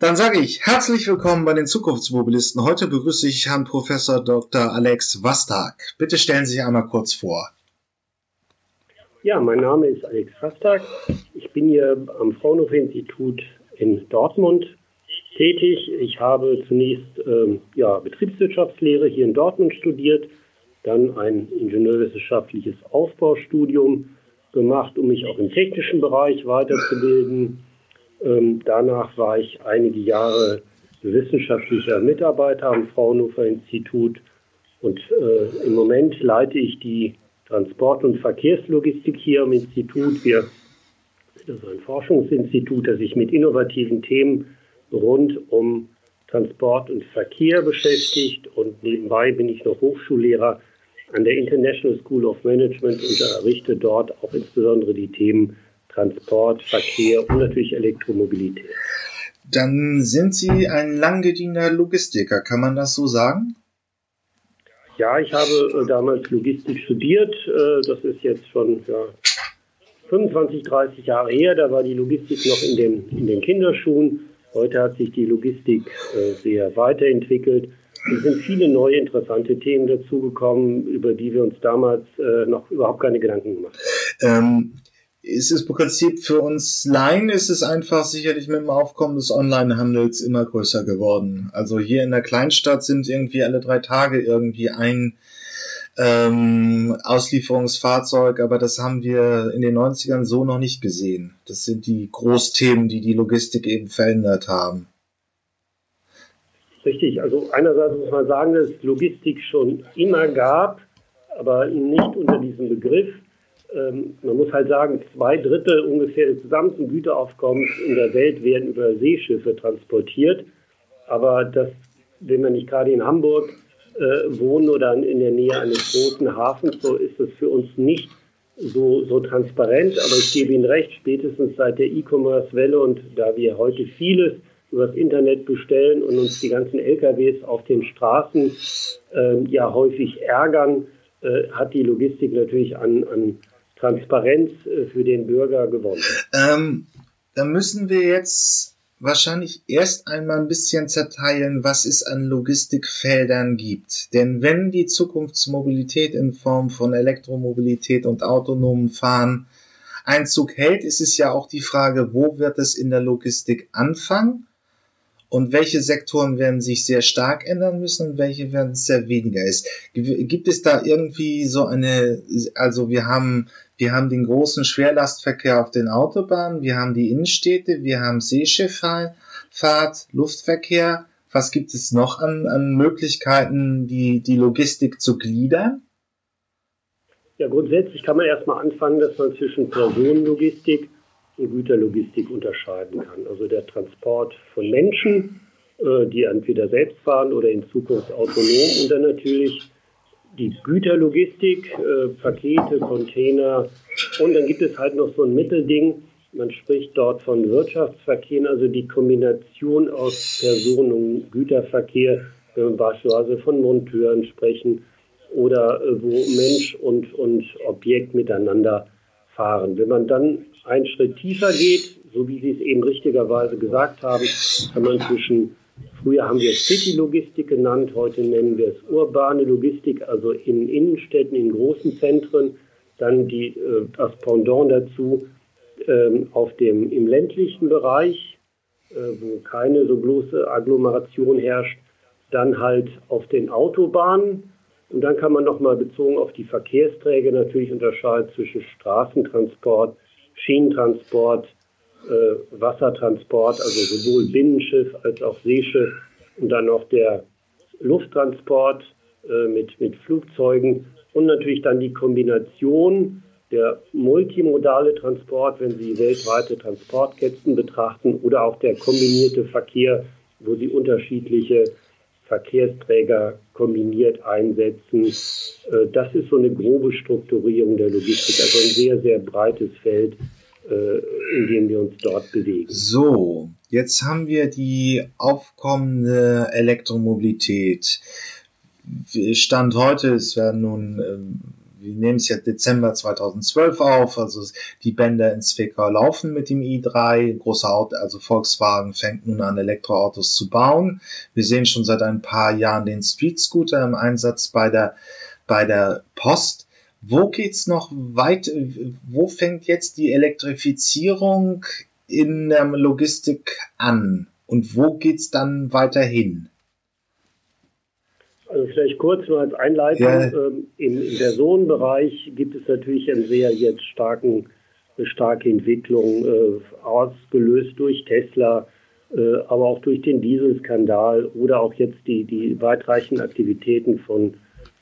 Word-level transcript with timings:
Dann 0.00 0.16
sage 0.16 0.40
ich 0.40 0.64
herzlich 0.64 1.06
willkommen 1.08 1.44
bei 1.44 1.52
den 1.52 1.66
Zukunftsmobilisten. 1.66 2.64
Heute 2.64 2.86
begrüße 2.86 3.28
ich 3.28 3.50
Herrn 3.50 3.64
Professor 3.64 4.24
Dr. 4.24 4.72
Alex 4.72 5.22
Wastag. 5.22 5.74
Bitte 5.98 6.16
stellen 6.16 6.46
Sie 6.46 6.54
sich 6.54 6.64
einmal 6.64 6.86
kurz 6.86 7.12
vor. 7.12 7.50
Ja, 9.22 9.38
mein 9.40 9.58
Name 9.60 9.88
ist 9.88 10.02
Alex 10.06 10.32
Wastag. 10.40 10.80
Ich 11.34 11.50
bin 11.50 11.68
hier 11.68 11.98
am 12.18 12.32
Fraunhofer-Institut 12.32 13.42
in 13.76 14.08
Dortmund 14.08 14.64
tätig. 15.36 15.90
Ich 16.00 16.18
habe 16.18 16.64
zunächst 16.66 17.18
ähm, 17.26 17.60
ja, 17.74 17.98
Betriebswirtschaftslehre 17.98 19.06
hier 19.06 19.26
in 19.26 19.34
Dortmund 19.34 19.74
studiert, 19.74 20.30
dann 20.82 21.18
ein 21.18 21.46
ingenieurwissenschaftliches 21.52 22.76
Aufbaustudium 22.90 24.16
gemacht, 24.54 24.96
um 24.96 25.08
mich 25.08 25.26
auch 25.26 25.36
im 25.36 25.50
technischen 25.50 26.00
Bereich 26.00 26.46
weiterzubilden 26.46 27.66
ähm, 28.22 28.60
danach 28.64 29.16
war 29.16 29.38
ich 29.38 29.60
einige 29.64 30.00
Jahre 30.00 30.62
wissenschaftlicher 31.02 32.00
Mitarbeiter 32.00 32.70
am 32.70 32.88
Fraunhofer 32.88 33.46
Institut 33.46 34.20
und 34.80 35.00
äh, 35.10 35.66
im 35.66 35.74
Moment 35.74 36.20
leite 36.20 36.58
ich 36.58 36.78
die 36.80 37.14
Transport- 37.46 38.04
und 38.04 38.18
Verkehrslogistik 38.18 39.16
hier 39.16 39.42
am 39.42 39.52
Institut. 39.52 40.24
Wir, 40.24 40.44
das 41.46 41.56
ist 41.56 41.66
ein 41.66 41.80
Forschungsinstitut, 41.80 42.86
das 42.86 42.98
sich 42.98 43.16
mit 43.16 43.32
innovativen 43.32 44.02
Themen 44.02 44.56
rund 44.92 45.38
um 45.50 45.88
Transport 46.28 46.90
und 46.90 47.04
Verkehr 47.06 47.62
beschäftigt 47.62 48.46
und 48.56 48.82
nebenbei 48.82 49.32
bin 49.32 49.48
ich 49.48 49.64
noch 49.64 49.80
Hochschullehrer 49.80 50.60
an 51.12 51.24
der 51.24 51.36
International 51.36 51.98
School 51.98 52.24
of 52.24 52.42
Management 52.44 53.02
und 53.02 53.20
errichte 53.20 53.74
dort 53.74 54.12
auch 54.22 54.32
insbesondere 54.32 54.94
die 54.94 55.08
Themen 55.08 55.56
Transport, 55.92 56.62
Verkehr 56.62 57.28
und 57.28 57.38
natürlich 57.38 57.74
Elektromobilität. 57.74 58.66
Dann 59.50 60.02
sind 60.02 60.34
Sie 60.34 60.68
ein 60.68 60.96
langgediener 60.96 61.70
Logistiker, 61.70 62.40
kann 62.40 62.60
man 62.60 62.76
das 62.76 62.94
so 62.94 63.06
sagen? 63.06 63.56
Ja, 65.00 65.18
ich 65.18 65.32
habe 65.32 65.82
äh, 65.82 65.86
damals 65.86 66.30
Logistik 66.30 66.78
studiert. 66.84 67.34
Äh, 67.46 67.80
das 67.86 68.04
ist 68.04 68.22
jetzt 68.22 68.46
schon 68.48 68.84
ja, 68.86 69.06
25, 70.10 70.62
30 70.62 71.06
Jahre 71.06 71.30
her. 71.30 71.54
Da 71.54 71.70
war 71.70 71.82
die 71.82 71.94
Logistik 71.94 72.44
noch 72.44 72.62
in 72.62 72.76
den, 72.76 73.08
in 73.08 73.26
den 73.26 73.40
Kinderschuhen. 73.40 74.28
Heute 74.52 74.82
hat 74.82 74.98
sich 74.98 75.10
die 75.12 75.24
Logistik 75.24 75.90
äh, 76.14 76.32
sehr 76.42 76.76
weiterentwickelt. 76.76 77.70
Es 78.14 78.22
sind 78.22 78.42
viele 78.42 78.68
neue 78.68 78.96
interessante 78.96 79.58
Themen 79.58 79.86
dazugekommen, 79.86 80.86
über 80.86 81.14
die 81.14 81.34
wir 81.34 81.42
uns 81.42 81.54
damals 81.60 82.06
noch 82.46 82.70
überhaupt 82.70 83.00
keine 83.00 83.20
Gedanken 83.20 83.56
gemacht 83.56 83.78
haben. 84.22 84.72
Ähm, 84.72 84.72
ist 85.22 85.52
es 85.52 85.62
im 85.62 85.74
Prinzip 85.74 86.22
für 86.22 86.40
uns 86.40 86.84
Laien 86.86 87.28
ist 87.28 87.50
es 87.50 87.62
einfach 87.62 88.04
sicherlich 88.04 88.48
mit 88.48 88.58
dem 88.58 88.70
Aufkommen 88.70 89.16
des 89.16 89.30
Onlinehandels 89.30 90.20
immer 90.20 90.44
größer 90.44 90.84
geworden. 90.84 91.50
Also 91.52 91.78
hier 91.78 92.02
in 92.02 92.10
der 92.10 92.22
Kleinstadt 92.22 92.82
sind 92.82 93.08
irgendwie 93.08 93.42
alle 93.42 93.60
drei 93.60 93.80
Tage 93.80 94.20
irgendwie 94.20 94.70
ein 94.70 95.18
ähm, 95.98 96.96
Auslieferungsfahrzeug, 97.04 98.40
aber 98.40 98.58
das 98.58 98.78
haben 98.78 99.02
wir 99.02 99.52
in 99.54 99.60
den 99.60 99.76
90ern 99.76 100.24
so 100.24 100.44
noch 100.44 100.58
nicht 100.58 100.80
gesehen. 100.80 101.34
Das 101.46 101.64
sind 101.64 101.86
die 101.86 102.08
Großthemen, 102.10 102.88
die 102.88 103.02
die 103.02 103.12
Logistik 103.12 103.66
eben 103.66 103.88
verändert 103.88 104.48
haben. 104.48 104.86
Richtig, 106.86 107.20
also 107.20 107.50
einerseits 107.52 107.94
muss 107.98 108.10
man 108.10 108.26
sagen, 108.26 108.54
dass 108.54 108.70
es 108.70 108.82
Logistik 108.82 109.42
schon 109.42 109.84
immer 109.96 110.28
gab, 110.28 110.80
aber 111.38 111.66
nicht 111.66 112.16
unter 112.16 112.38
diesem 112.38 112.70
Begriff 112.70 113.14
ähm, 113.74 114.16
man 114.22 114.36
muss 114.36 114.52
halt 114.52 114.68
sagen, 114.68 115.00
zwei 115.14 115.36
Drittel 115.36 115.80
ungefähr 115.80 116.26
des 116.26 116.42
gesamten 116.42 116.88
Güteraufkommens 116.88 117.70
in 117.86 117.94
der 117.94 118.12
Welt 118.14 118.42
werden 118.42 118.68
über 118.68 118.94
Seeschiffe 118.94 119.54
transportiert. 119.56 120.44
Aber 121.06 121.44
das, 121.44 121.68
wenn 122.20 122.40
man 122.40 122.52
nicht 122.52 122.68
gerade 122.68 122.92
in 122.92 123.04
Hamburg 123.04 123.50
äh, 123.96 124.38
wohnen 124.38 124.68
oder 124.68 124.94
in 124.94 125.20
der 125.20 125.30
Nähe 125.30 125.58
eines 125.58 125.92
großen 125.92 126.36
Hafens, 126.36 126.80
so 126.82 126.96
ist 126.96 127.18
es 127.20 127.30
für 127.38 127.48
uns 127.48 127.66
nicht 127.76 128.08
so, 128.56 129.04
so 129.04 129.20
transparent. 129.20 129.98
Aber 129.98 130.16
ich 130.18 130.32
gebe 130.32 130.52
Ihnen 130.52 130.64
recht, 130.64 130.92
spätestens 130.92 131.56
seit 131.56 131.78
der 131.78 131.86
E-Commerce-Welle 131.86 132.78
und 132.78 133.00
da 133.16 133.36
wir 133.36 133.56
heute 133.56 133.86
vieles 133.98 134.34
über 134.70 134.86
das 134.86 134.96
Internet 134.96 135.46
bestellen 135.46 136.02
und 136.02 136.18
uns 136.18 136.40
die 136.40 136.48
ganzen 136.48 136.78
LKWs 136.78 137.42
auf 137.44 137.64
den 137.64 137.82
Straßen 137.82 138.52
äh, 139.14 139.42
ja 139.48 139.72
häufig 139.72 140.22
ärgern, 140.22 140.86
äh, 141.22 141.48
hat 141.50 141.74
die 141.74 141.82
Logistik 141.82 142.32
natürlich 142.32 142.76
an, 142.76 143.04
an 143.04 143.38
Transparenz 143.80 144.50
äh, 144.66 144.86
für 144.86 145.04
den 145.04 145.26
Bürger 145.26 145.66
gewonnen. 145.66 146.02
Ähm, 146.34 146.86
da 147.34 147.44
müssen 147.44 147.88
wir 147.88 148.02
jetzt 148.02 148.76
wahrscheinlich 149.00 149.62
erst 149.66 150.06
einmal 150.06 150.38
ein 150.38 150.48
bisschen 150.48 150.88
zerteilen, 150.88 151.64
was 151.64 151.86
es 151.86 152.02
an 152.02 152.24
Logistikfeldern 152.24 153.56
gibt. 153.56 154.12
Denn 154.12 154.42
wenn 154.42 154.70
die 154.70 154.86
Zukunftsmobilität 154.86 156.14
in 156.14 156.34
Form 156.34 156.68
von 156.68 156.92
Elektromobilität 156.92 158.04
und 158.04 158.22
autonomen 158.22 158.90
Fahren 158.90 159.46
Einzug 160.04 160.56
hält, 160.56 160.84
ist 160.84 161.00
es 161.00 161.16
ja 161.16 161.30
auch 161.30 161.48
die 161.48 161.60
Frage, 161.60 162.12
wo 162.12 162.38
wird 162.38 162.58
es 162.58 162.74
in 162.74 162.90
der 162.90 163.00
Logistik 163.00 163.68
anfangen 163.72 164.46
und 165.30 165.52
welche 165.52 165.80
Sektoren 165.80 166.38
werden 166.38 166.60
sich 166.60 166.84
sehr 166.84 167.02
stark 167.02 167.46
ändern 167.46 167.80
müssen 167.80 168.10
und 168.10 168.18
welche 168.18 168.52
werden 168.52 168.72
es 168.72 168.84
sehr 168.84 169.08
weniger 169.08 169.44
ist. 169.44 169.68
Gibt 169.94 170.48
es 170.48 170.62
da 170.62 170.82
irgendwie 170.84 171.46
so 171.46 171.66
eine, 171.66 172.22
also 172.54 172.90
wir 172.90 173.06
haben 173.06 173.46
wir 173.80 173.92
haben 173.92 174.10
den 174.10 174.24
großen 174.24 174.64
Schwerlastverkehr 174.64 175.60
auf 175.60 175.70
den 175.70 175.88
Autobahnen, 175.88 176.60
wir 176.60 176.76
haben 176.76 176.92
die 176.92 177.10
Innenstädte, 177.10 177.82
wir 177.82 178.00
haben 178.00 178.20
Seeschifffahrt, 178.20 179.16
Luftverkehr. 180.12 181.06
Was 181.32 181.50
gibt 181.50 181.72
es 181.72 181.90
noch 181.90 182.20
an, 182.20 182.46
an 182.46 182.74
Möglichkeiten, 182.76 183.86
die, 183.86 184.20
die 184.20 184.36
Logistik 184.36 185.00
zu 185.00 185.16
gliedern? 185.16 185.82
Ja, 187.38 187.48
grundsätzlich 187.48 188.02
kann 188.02 188.18
man 188.18 188.26
erstmal 188.26 188.62
anfangen, 188.62 188.98
dass 188.98 189.16
man 189.16 189.34
zwischen 189.36 189.70
Personenlogistik 189.70 190.90
und 191.38 191.50
Güterlogistik 191.50 192.28
unterscheiden 192.30 193.00
kann. 193.00 193.26
Also 193.26 193.48
der 193.48 193.66
Transport 193.66 194.34
von 194.52 194.68
Menschen, 194.68 195.40
äh, 195.78 196.04
die 196.06 196.24
entweder 196.24 196.68
selbst 196.68 196.98
fahren 196.98 197.32
oder 197.32 197.48
in 197.48 197.66
Zukunft 197.70 198.12
autonom 198.12 198.82
und 198.82 198.90
dann 198.90 199.02
natürlich 199.02 199.70
die 200.38 200.54
Güterlogistik, 200.62 201.72
äh, 201.78 202.08
Pakete, 202.22 202.78
Container 202.78 203.68
und 204.22 204.34
dann 204.34 204.46
gibt 204.46 204.62
es 204.62 204.78
halt 204.78 204.94
noch 204.94 205.14
so 205.14 205.24
ein 205.24 205.34
Mittelding. 205.34 206.02
Man 206.32 206.50
spricht 206.50 206.96
dort 206.96 207.22
von 207.22 207.48
Wirtschaftsverkehren, 207.48 208.46
also 208.46 208.68
die 208.68 208.86
Kombination 208.86 209.88
aus 209.88 210.38
Personen- 210.40 210.92
und 210.92 211.32
Güterverkehr, 211.32 212.22
wenn 212.54 212.70
wir 212.70 212.76
beispielsweise 212.76 213.38
von 213.38 213.60
Monteuren 213.60 214.24
sprechen 214.24 214.84
oder 215.34 215.80
äh, 215.82 216.02
wo 216.02 216.08
Mensch 216.08 216.76
und, 216.80 217.12
und 217.14 217.44
Objekt 217.66 218.14
miteinander 218.14 218.86
fahren. 219.34 219.76
Wenn 219.76 219.88
man 219.88 220.06
dann 220.06 220.46
einen 220.64 220.86
Schritt 220.86 221.16
tiefer 221.16 221.52
geht, 221.52 221.96
so 222.12 222.28
wie 222.28 222.40
Sie 222.40 222.50
es 222.50 222.60
eben 222.60 222.82
richtigerweise 222.82 223.56
gesagt 223.56 224.02
haben, 224.02 224.24
kann 224.72 224.82
man 224.82 225.00
zwischen 225.00 225.56
Früher 226.02 226.26
haben 226.26 226.40
wir 226.40 226.52
City-Logistik 226.52 227.48
genannt, 227.48 227.92
heute 227.94 228.22
nennen 228.22 228.56
wir 228.56 228.68
es 228.68 228.82
urbane 228.88 229.42
Logistik, 229.42 230.06
also 230.08 230.30
in 230.30 230.68
Innenstädten, 230.68 231.36
in 231.36 231.52
großen 231.52 231.98
Zentren. 231.98 232.56
Dann 232.96 233.28
die, 233.28 233.48
äh, 233.48 233.86
das 233.96 234.16
Pendant 234.18 234.70
dazu 234.70 235.26
ähm, 235.86 236.28
auf 236.32 236.54
dem, 236.56 236.90
im 236.90 237.06
ländlichen 237.06 237.68
Bereich, 237.68 238.38
äh, 238.90 238.94
wo 239.20 239.40
keine 239.40 239.86
so 239.86 239.98
große 239.98 240.50
Agglomeration 240.50 241.38
herrscht. 241.38 241.78
Dann 242.30 242.58
halt 242.58 242.88
auf 243.08 243.26
den 243.26 243.50
Autobahnen. 243.50 244.52
Und 244.88 245.02
dann 245.02 245.16
kann 245.16 245.32
man 245.32 245.44
nochmal 245.44 245.76
bezogen 245.76 246.16
auf 246.16 246.32
die 246.32 246.44
Verkehrsträger 246.44 247.32
natürlich 247.32 247.72
unterscheiden 247.72 248.30
zwischen 248.34 248.62
Straßentransport, 248.76 249.96
Schienentransport, 250.34 251.46
äh, 252.08 252.60
Wassertransport, 252.60 253.60
also 253.60 253.96
sowohl 253.96 254.30
Binnenschiff 254.32 254.94
als 255.02 255.22
auch 255.22 255.38
Seeschiff 255.40 255.92
und 256.38 256.48
dann 256.48 256.66
noch 256.66 256.84
der 256.88 257.24
Lufttransport 257.80 258.82
äh, 259.28 259.48
mit, 259.48 259.78
mit 259.80 259.96
Flugzeugen 259.96 260.86
und 261.12 261.26
natürlich 261.26 261.62
dann 261.62 261.80
die 261.80 261.92
Kombination 261.92 263.22
der 263.50 263.82
multimodale 263.92 264.94
Transport, 264.94 265.60
wenn 265.60 265.72
Sie 265.72 265.98
weltweite 265.98 266.56
Transportketten 266.56 267.56
betrachten, 267.56 268.20
oder 268.22 268.44
auch 268.44 268.58
der 268.60 268.76
kombinierte 268.76 269.44
Verkehr, 269.44 270.04
wo 270.38 270.54
Sie 270.54 270.68
unterschiedliche 270.68 271.64
Verkehrsträger 272.26 273.40
kombiniert 273.54 274.22
einsetzen. 274.24 275.06
Äh, 275.06 275.86
das 275.92 276.14
ist 276.14 276.30
so 276.30 276.36
eine 276.36 276.50
grobe 276.50 276.92
Strukturierung 276.92 277.76
der 277.76 277.90
Logistik, 277.90 278.36
also 278.40 278.58
ein 278.58 278.74
sehr, 278.74 279.00
sehr 279.00 279.18
breites 279.18 279.70
Feld, 279.82 280.16
in 280.70 281.46
dem 281.46 281.68
wir 281.68 281.80
uns 281.80 281.94
dort 282.02 282.30
bewegen. 282.32 282.66
So, 282.68 283.50
jetzt 283.68 284.02
haben 284.02 284.26
wir 284.26 284.48
die 284.48 285.08
aufkommende 285.18 286.48
Elektromobilität. 286.52 288.00
Stand 289.32 289.74
heute, 289.74 290.14
es 290.14 290.36
werden 290.36 290.62
nun 290.62 291.00
ähm, 291.00 291.40
wir 291.80 291.94
nehmen 291.94 292.16
es 292.16 292.28
jetzt 292.28 292.46
Dezember 292.46 292.92
2012 292.92 293.80
auf, 293.80 294.18
also 294.18 294.42
die 294.82 294.92
Bänder 294.92 295.32
in 295.32 295.40
Zwickau 295.40 295.88
laufen 295.88 296.34
mit 296.34 296.50
dem 296.50 296.60
i3, 296.60 297.38
große 297.38 297.68
Auto, 297.68 297.96
also 297.96 298.18
Volkswagen 298.18 298.92
fängt 298.92 299.26
nun 299.26 299.40
an 299.40 299.56
Elektroautos 299.56 300.34
zu 300.34 300.50
bauen. 300.50 301.00
Wir 301.32 301.44
sehen 301.44 301.64
schon 301.64 301.84
seit 301.84 302.02
ein 302.02 302.20
paar 302.20 302.54
Jahren 302.54 302.84
den 302.84 303.02
Street 303.02 303.40
Scooter 303.40 303.82
im 303.82 303.94
Einsatz 303.94 304.48
bei 304.48 304.68
der 304.68 304.94
bei 305.46 305.64
der 305.64 306.04
Post. 306.14 306.66
Wo 307.02 307.30
geht's 307.30 307.66
noch 307.66 307.90
weit? 307.92 308.50
Wo 309.08 309.26
fängt 309.26 309.64
jetzt 309.66 309.96
die 309.96 310.12
Elektrifizierung 310.12 311.64
in 312.06 312.50
der 312.50 312.64
Logistik 312.66 313.56
an? 313.78 314.26
Und 314.46 314.76
wo 314.76 314.98
geht's 314.98 315.30
dann 315.30 315.72
weiterhin? 315.72 316.48
Also 318.48 318.66
vielleicht 318.66 318.98
kurz 318.98 319.28
nur 319.28 319.40
als 319.40 319.54
Einleitung. 319.54 320.06
Ja. 320.06 320.24
Ähm, 320.24 320.66
Im, 320.76 321.00
Im 321.00 321.18
Personenbereich 321.18 322.32
gibt 322.34 322.56
es 322.56 322.66
natürlich 322.66 323.10
eine 323.10 323.22
sehr 323.22 323.52
jetzt 323.52 323.84
starken, 323.84 324.46
starke 325.04 325.48
Entwicklung, 325.48 326.26
äh, 326.26 326.84
ausgelöst 326.84 327.78
durch 327.78 328.04
Tesla, 328.04 328.66
äh, 329.16 329.36
aber 329.46 329.66
auch 329.66 329.78
durch 329.80 330.02
den 330.02 330.20
Dieselskandal 330.20 331.26
oder 331.26 331.60
auch 331.60 331.74
jetzt 331.74 331.98
die, 332.06 332.24
die 332.24 332.60
weitreichenden 332.60 333.24
Aktivitäten 333.24 334.00
von 334.00 334.34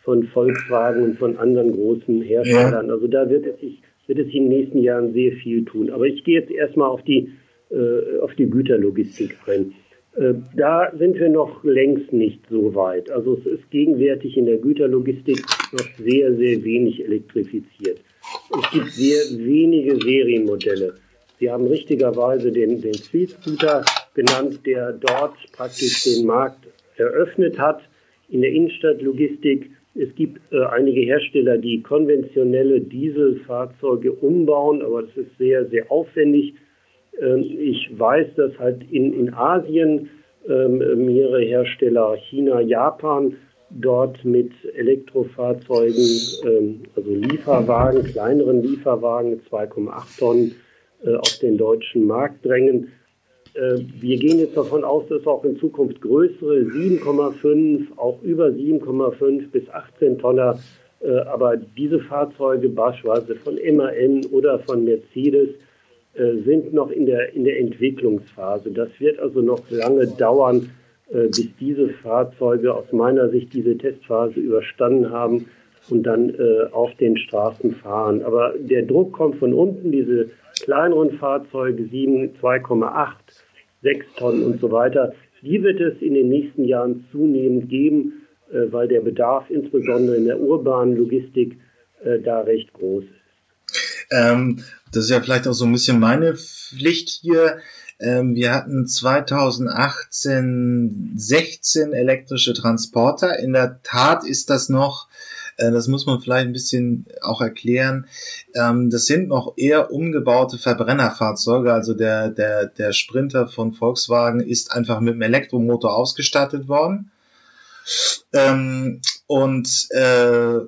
von 0.09 0.23
Volkswagen 0.23 1.03
und 1.03 1.19
von 1.19 1.37
anderen 1.37 1.71
großen 1.71 2.23
Herstellern. 2.23 2.87
Ja. 2.87 2.95
Also 2.95 3.09
da 3.09 3.29
wird 3.29 3.45
es, 3.45 3.61
sich, 3.61 3.83
wird 4.07 4.19
es 4.19 4.29
in 4.29 4.45
den 4.45 4.49
nächsten 4.49 4.79
Jahren 4.79 5.13
sehr 5.13 5.33
viel 5.33 5.67
tun. 5.67 5.91
Aber 5.91 6.07
ich 6.07 6.25
gehe 6.25 6.41
jetzt 6.41 6.51
erstmal 6.51 6.89
auf 6.89 7.03
die, 7.03 7.29
äh, 7.71 8.19
auf 8.23 8.35
die 8.37 8.49
Güterlogistik 8.49 9.37
ein. 9.47 9.75
Äh, 10.17 10.33
da 10.57 10.91
sind 10.97 11.19
wir 11.19 11.29
noch 11.29 11.63
längst 11.63 12.11
nicht 12.11 12.41
so 12.49 12.75
weit. 12.75 13.11
Also 13.11 13.35
es 13.35 13.45
ist 13.45 13.71
gegenwärtig 13.71 14.39
in 14.39 14.47
der 14.47 14.57
Güterlogistik 14.57 15.43
noch 15.73 15.87
sehr, 15.99 16.35
sehr 16.35 16.65
wenig 16.65 17.05
elektrifiziert. 17.05 18.01
Es 18.63 18.71
gibt 18.71 18.91
sehr 18.93 19.21
wenige 19.37 19.95
Serienmodelle. 19.97 20.95
Sie 21.39 21.51
haben 21.51 21.67
richtigerweise 21.67 22.51
den, 22.51 22.81
den 22.81 22.95
Street 22.95 23.37
Scooter 23.43 23.85
genannt, 24.15 24.61
der 24.65 24.95
dort 24.95 25.37
praktisch 25.53 26.05
den 26.05 26.25
Markt 26.25 26.67
eröffnet 26.97 27.59
hat. 27.59 27.83
In 28.31 28.41
der 28.41 28.53
Innenstadtlogistik 28.53 29.71
es 29.99 30.15
gibt 30.15 30.41
äh, 30.53 30.65
einige 30.65 31.01
Hersteller, 31.01 31.59
die 31.59 31.83
konventionelle 31.83 32.81
Dieselfahrzeuge 32.81 34.13
umbauen, 34.13 34.83
aber 34.83 35.03
das 35.03 35.17
ist 35.17 35.37
sehr, 35.39 35.67
sehr 35.67 35.91
aufwendig. 35.91 36.55
Ähm, 37.21 37.45
ich 37.59 37.91
weiß, 37.99 38.29
dass 38.37 38.59
halt 38.59 38.83
in, 38.91 39.13
in 39.13 39.35
Asien 39.35 40.09
ähm, 40.49 40.79
mehrere 41.05 41.43
Hersteller, 41.43 42.17
China, 42.31 42.61
Japan, 42.61 43.37
dort 43.71 44.25
mit 44.25 44.53
Elektrofahrzeugen, 44.77 46.07
ähm, 46.45 46.83
also 46.95 47.11
Lieferwagen, 47.11 48.05
kleineren 48.05 48.63
Lieferwagen, 48.63 49.41
2,8 49.51 50.19
Tonnen, 50.19 50.55
äh, 51.05 51.15
auf 51.17 51.39
den 51.41 51.59
deutschen 51.59 52.07
Markt 52.07 52.45
drängen. 52.45 52.93
Äh, 53.55 53.79
wir 54.01 54.17
gehen 54.17 54.39
jetzt 54.39 54.57
davon 54.57 54.85
aus, 54.85 55.05
dass 55.09 55.27
auch 55.27 55.45
in 55.45 55.59
Zukunft 55.59 56.01
größere 56.01 56.61
7,5, 56.61 57.87
auch 57.97 58.21
über 58.23 58.47
7,5 58.47 59.51
bis 59.51 59.69
18 59.71 60.19
Tonner, 60.19 60.59
äh, 61.01 61.19
aber 61.21 61.57
diese 61.57 62.01
Fahrzeuge 62.01 62.69
beispielsweise 62.69 63.35
von 63.37 63.55
MAN 63.55 64.25
oder 64.33 64.59
von 64.61 64.85
Mercedes 64.85 65.51
äh, 66.15 66.35
sind 66.45 66.73
noch 66.73 66.91
in 66.91 67.07
der, 67.07 67.35
in 67.35 67.45
der 67.45 67.59
Entwicklungsphase. 67.61 68.71
Das 68.71 68.89
wird 68.99 69.19
also 69.19 69.41
noch 69.41 69.71
lange 69.71 70.07
dauern, 70.07 70.71
bis 71.11 71.49
diese 71.59 71.89
Fahrzeuge 71.89 72.75
aus 72.75 72.93
meiner 72.93 73.31
Sicht 73.31 73.55
diese 73.55 73.79
Testphase 73.79 74.39
überstanden 74.41 75.11
haben 75.11 75.47
und 75.89 76.03
dann 76.03 76.35
auf 76.73 76.95
den 76.97 77.17
Straßen 77.17 77.77
fahren. 77.77 78.21
Aber 78.21 78.53
der 78.59 78.83
Druck 78.83 79.15
kommt 79.15 79.37
von 79.37 79.55
unten, 79.55 79.91
diese 79.91 80.29
kleineren 80.61 81.19
Fahrzeuge 81.19 81.85
2,8 81.85 83.15
6 83.83 84.07
Tonnen 84.17 84.45
und 84.45 84.61
so 84.61 84.71
weiter. 84.73 85.15
Die 85.43 85.63
wird 85.63 85.81
es 85.81 86.03
in 86.03 86.15
den 86.15 86.29
nächsten 86.29 86.65
Jahren 86.65 87.07
zunehmend 87.13 87.69
geben, 87.69 88.27
äh, 88.51 88.73
weil 88.73 88.89
der 88.89 89.03
Bedarf 89.03 89.49
insbesondere 89.51 90.17
in 90.17 90.25
der 90.25 90.41
urbanen 90.41 90.97
Logistik 90.97 91.59
äh, 92.03 92.19
da 92.21 92.41
recht 92.41 92.73
groß 92.73 93.05
ist. 93.05 93.13
Ähm, 94.11 94.65
das 94.93 95.05
ist 95.05 95.11
ja 95.11 95.21
vielleicht 95.21 95.47
auch 95.47 95.53
so 95.53 95.67
ein 95.67 95.73
bisschen 95.73 96.01
meine 96.01 96.35
Pflicht 96.35 97.11
hier. 97.11 97.59
Ähm, 98.01 98.35
wir 98.35 98.55
hatten 98.55 98.87
2018 98.87 101.13
16 101.17 101.93
elektrische 101.93 102.55
Transporter. 102.55 103.39
In 103.39 103.53
der 103.53 103.83
Tat 103.83 104.27
ist 104.27 104.49
das 104.51 104.69
noch 104.69 105.07
äh, 105.59 105.71
das 105.71 105.89
muss 105.89 106.07
man 106.07 106.21
vielleicht 106.21 106.47
ein 106.47 106.53
bisschen 106.53 107.07
auch 107.21 107.41
erklären. 107.41 108.07
Ähm, 108.55 108.91
das 108.91 109.05
sind 109.05 109.29
noch 109.29 109.55
eher 109.57 109.93
umgebaute 109.93 110.57
Verbrennerfahrzeuge. 110.57 111.73
Also 111.73 111.95
der, 111.95 112.31
der, 112.31 112.67
der 112.67 112.93
Sprinter 112.93 113.47
von 113.47 113.75
Volkswagen 113.75 114.41
ist 114.41 114.73
einfach 114.73 115.01
mit 115.01 115.15
einem 115.15 115.23
Elektromotor 115.23 115.95
ausgestattet 115.95 116.69
worden. 116.69 117.11
Ähm, 118.33 119.01
und 119.27 119.89
äh, 119.91 120.61